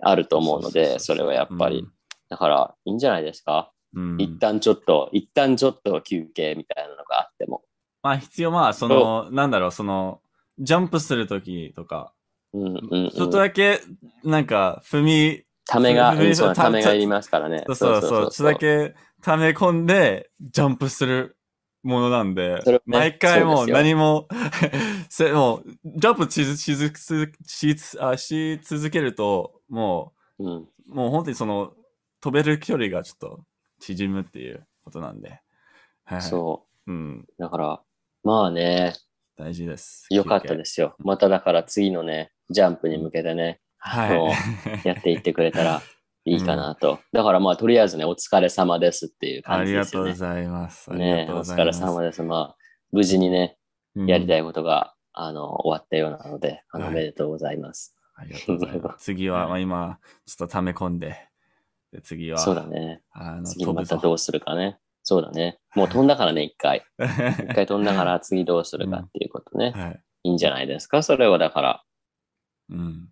[0.03, 1.87] あると思うので、それはやっぱり、
[2.29, 7.63] だからいいんじゃないですか、うん、うん一旦ちょっと、一旦ちょっと休憩みたいなのがあっても。
[8.03, 10.21] まあ必要、まあ、その、なんだろう、その、
[10.59, 12.13] ジャンプするときとか、
[12.53, 13.11] うんうん、うん。
[13.11, 13.81] ちょっとだけ、
[14.25, 17.65] なんか、踏み、ためが、 そうたためがいりますからね。
[17.69, 21.37] そうそうそう、ちょっとだけ溜め込んで、ジャンプする
[21.83, 24.29] ものなんで、ね毎回もう何も、
[25.11, 26.93] せもう、ジャンプしずしず
[27.47, 30.57] ししあし続けると、もうん。
[30.57, 31.75] う、もう本当にその、
[32.21, 33.45] 飛べる距離がちょっと
[33.81, 35.41] 縮むっていうことなんで、
[36.05, 36.23] はい。。
[36.23, 37.43] そううん、う。
[37.43, 37.83] だから、
[38.23, 38.95] まあね、
[39.37, 40.07] 大事です。。
[40.11, 40.97] よかったですすよ。
[40.99, 44.15] まただから次のね、ジャンプに向けてね、は
[44.83, 44.83] い。
[44.89, 45.83] やっていってくれたら
[46.25, 46.99] いいかなと。
[47.13, 50.11] だからまあ、とりあえずね、お疲れ様ですっていうあ感じりがですよね。
[50.11, 50.91] とうございます。
[50.91, 51.73] ありねお疲れ。
[51.73, 52.23] 様です。
[52.23, 52.57] まあ、
[52.91, 53.59] 無事にね、
[53.95, 54.41] やりたい。
[54.41, 57.97] いことが、あの、終わったようなので、あの、はいおめでとうございます。
[58.17, 59.05] ありがとうございます。
[59.05, 61.17] 次は、まあ今、ちょっと溜め込んで、
[61.93, 63.03] で次は、そうだね。
[63.13, 63.65] あの、次。
[63.67, 64.79] またどうするかね。
[65.03, 65.61] そうだね。
[65.77, 66.85] もう飛んだからね、一回。
[66.99, 69.71] 一回飛んだから次どうするかっていうことね。
[69.71, 70.03] はい。
[70.25, 71.85] いいんじゃないですか、それはだから。
[72.71, 73.09] うん。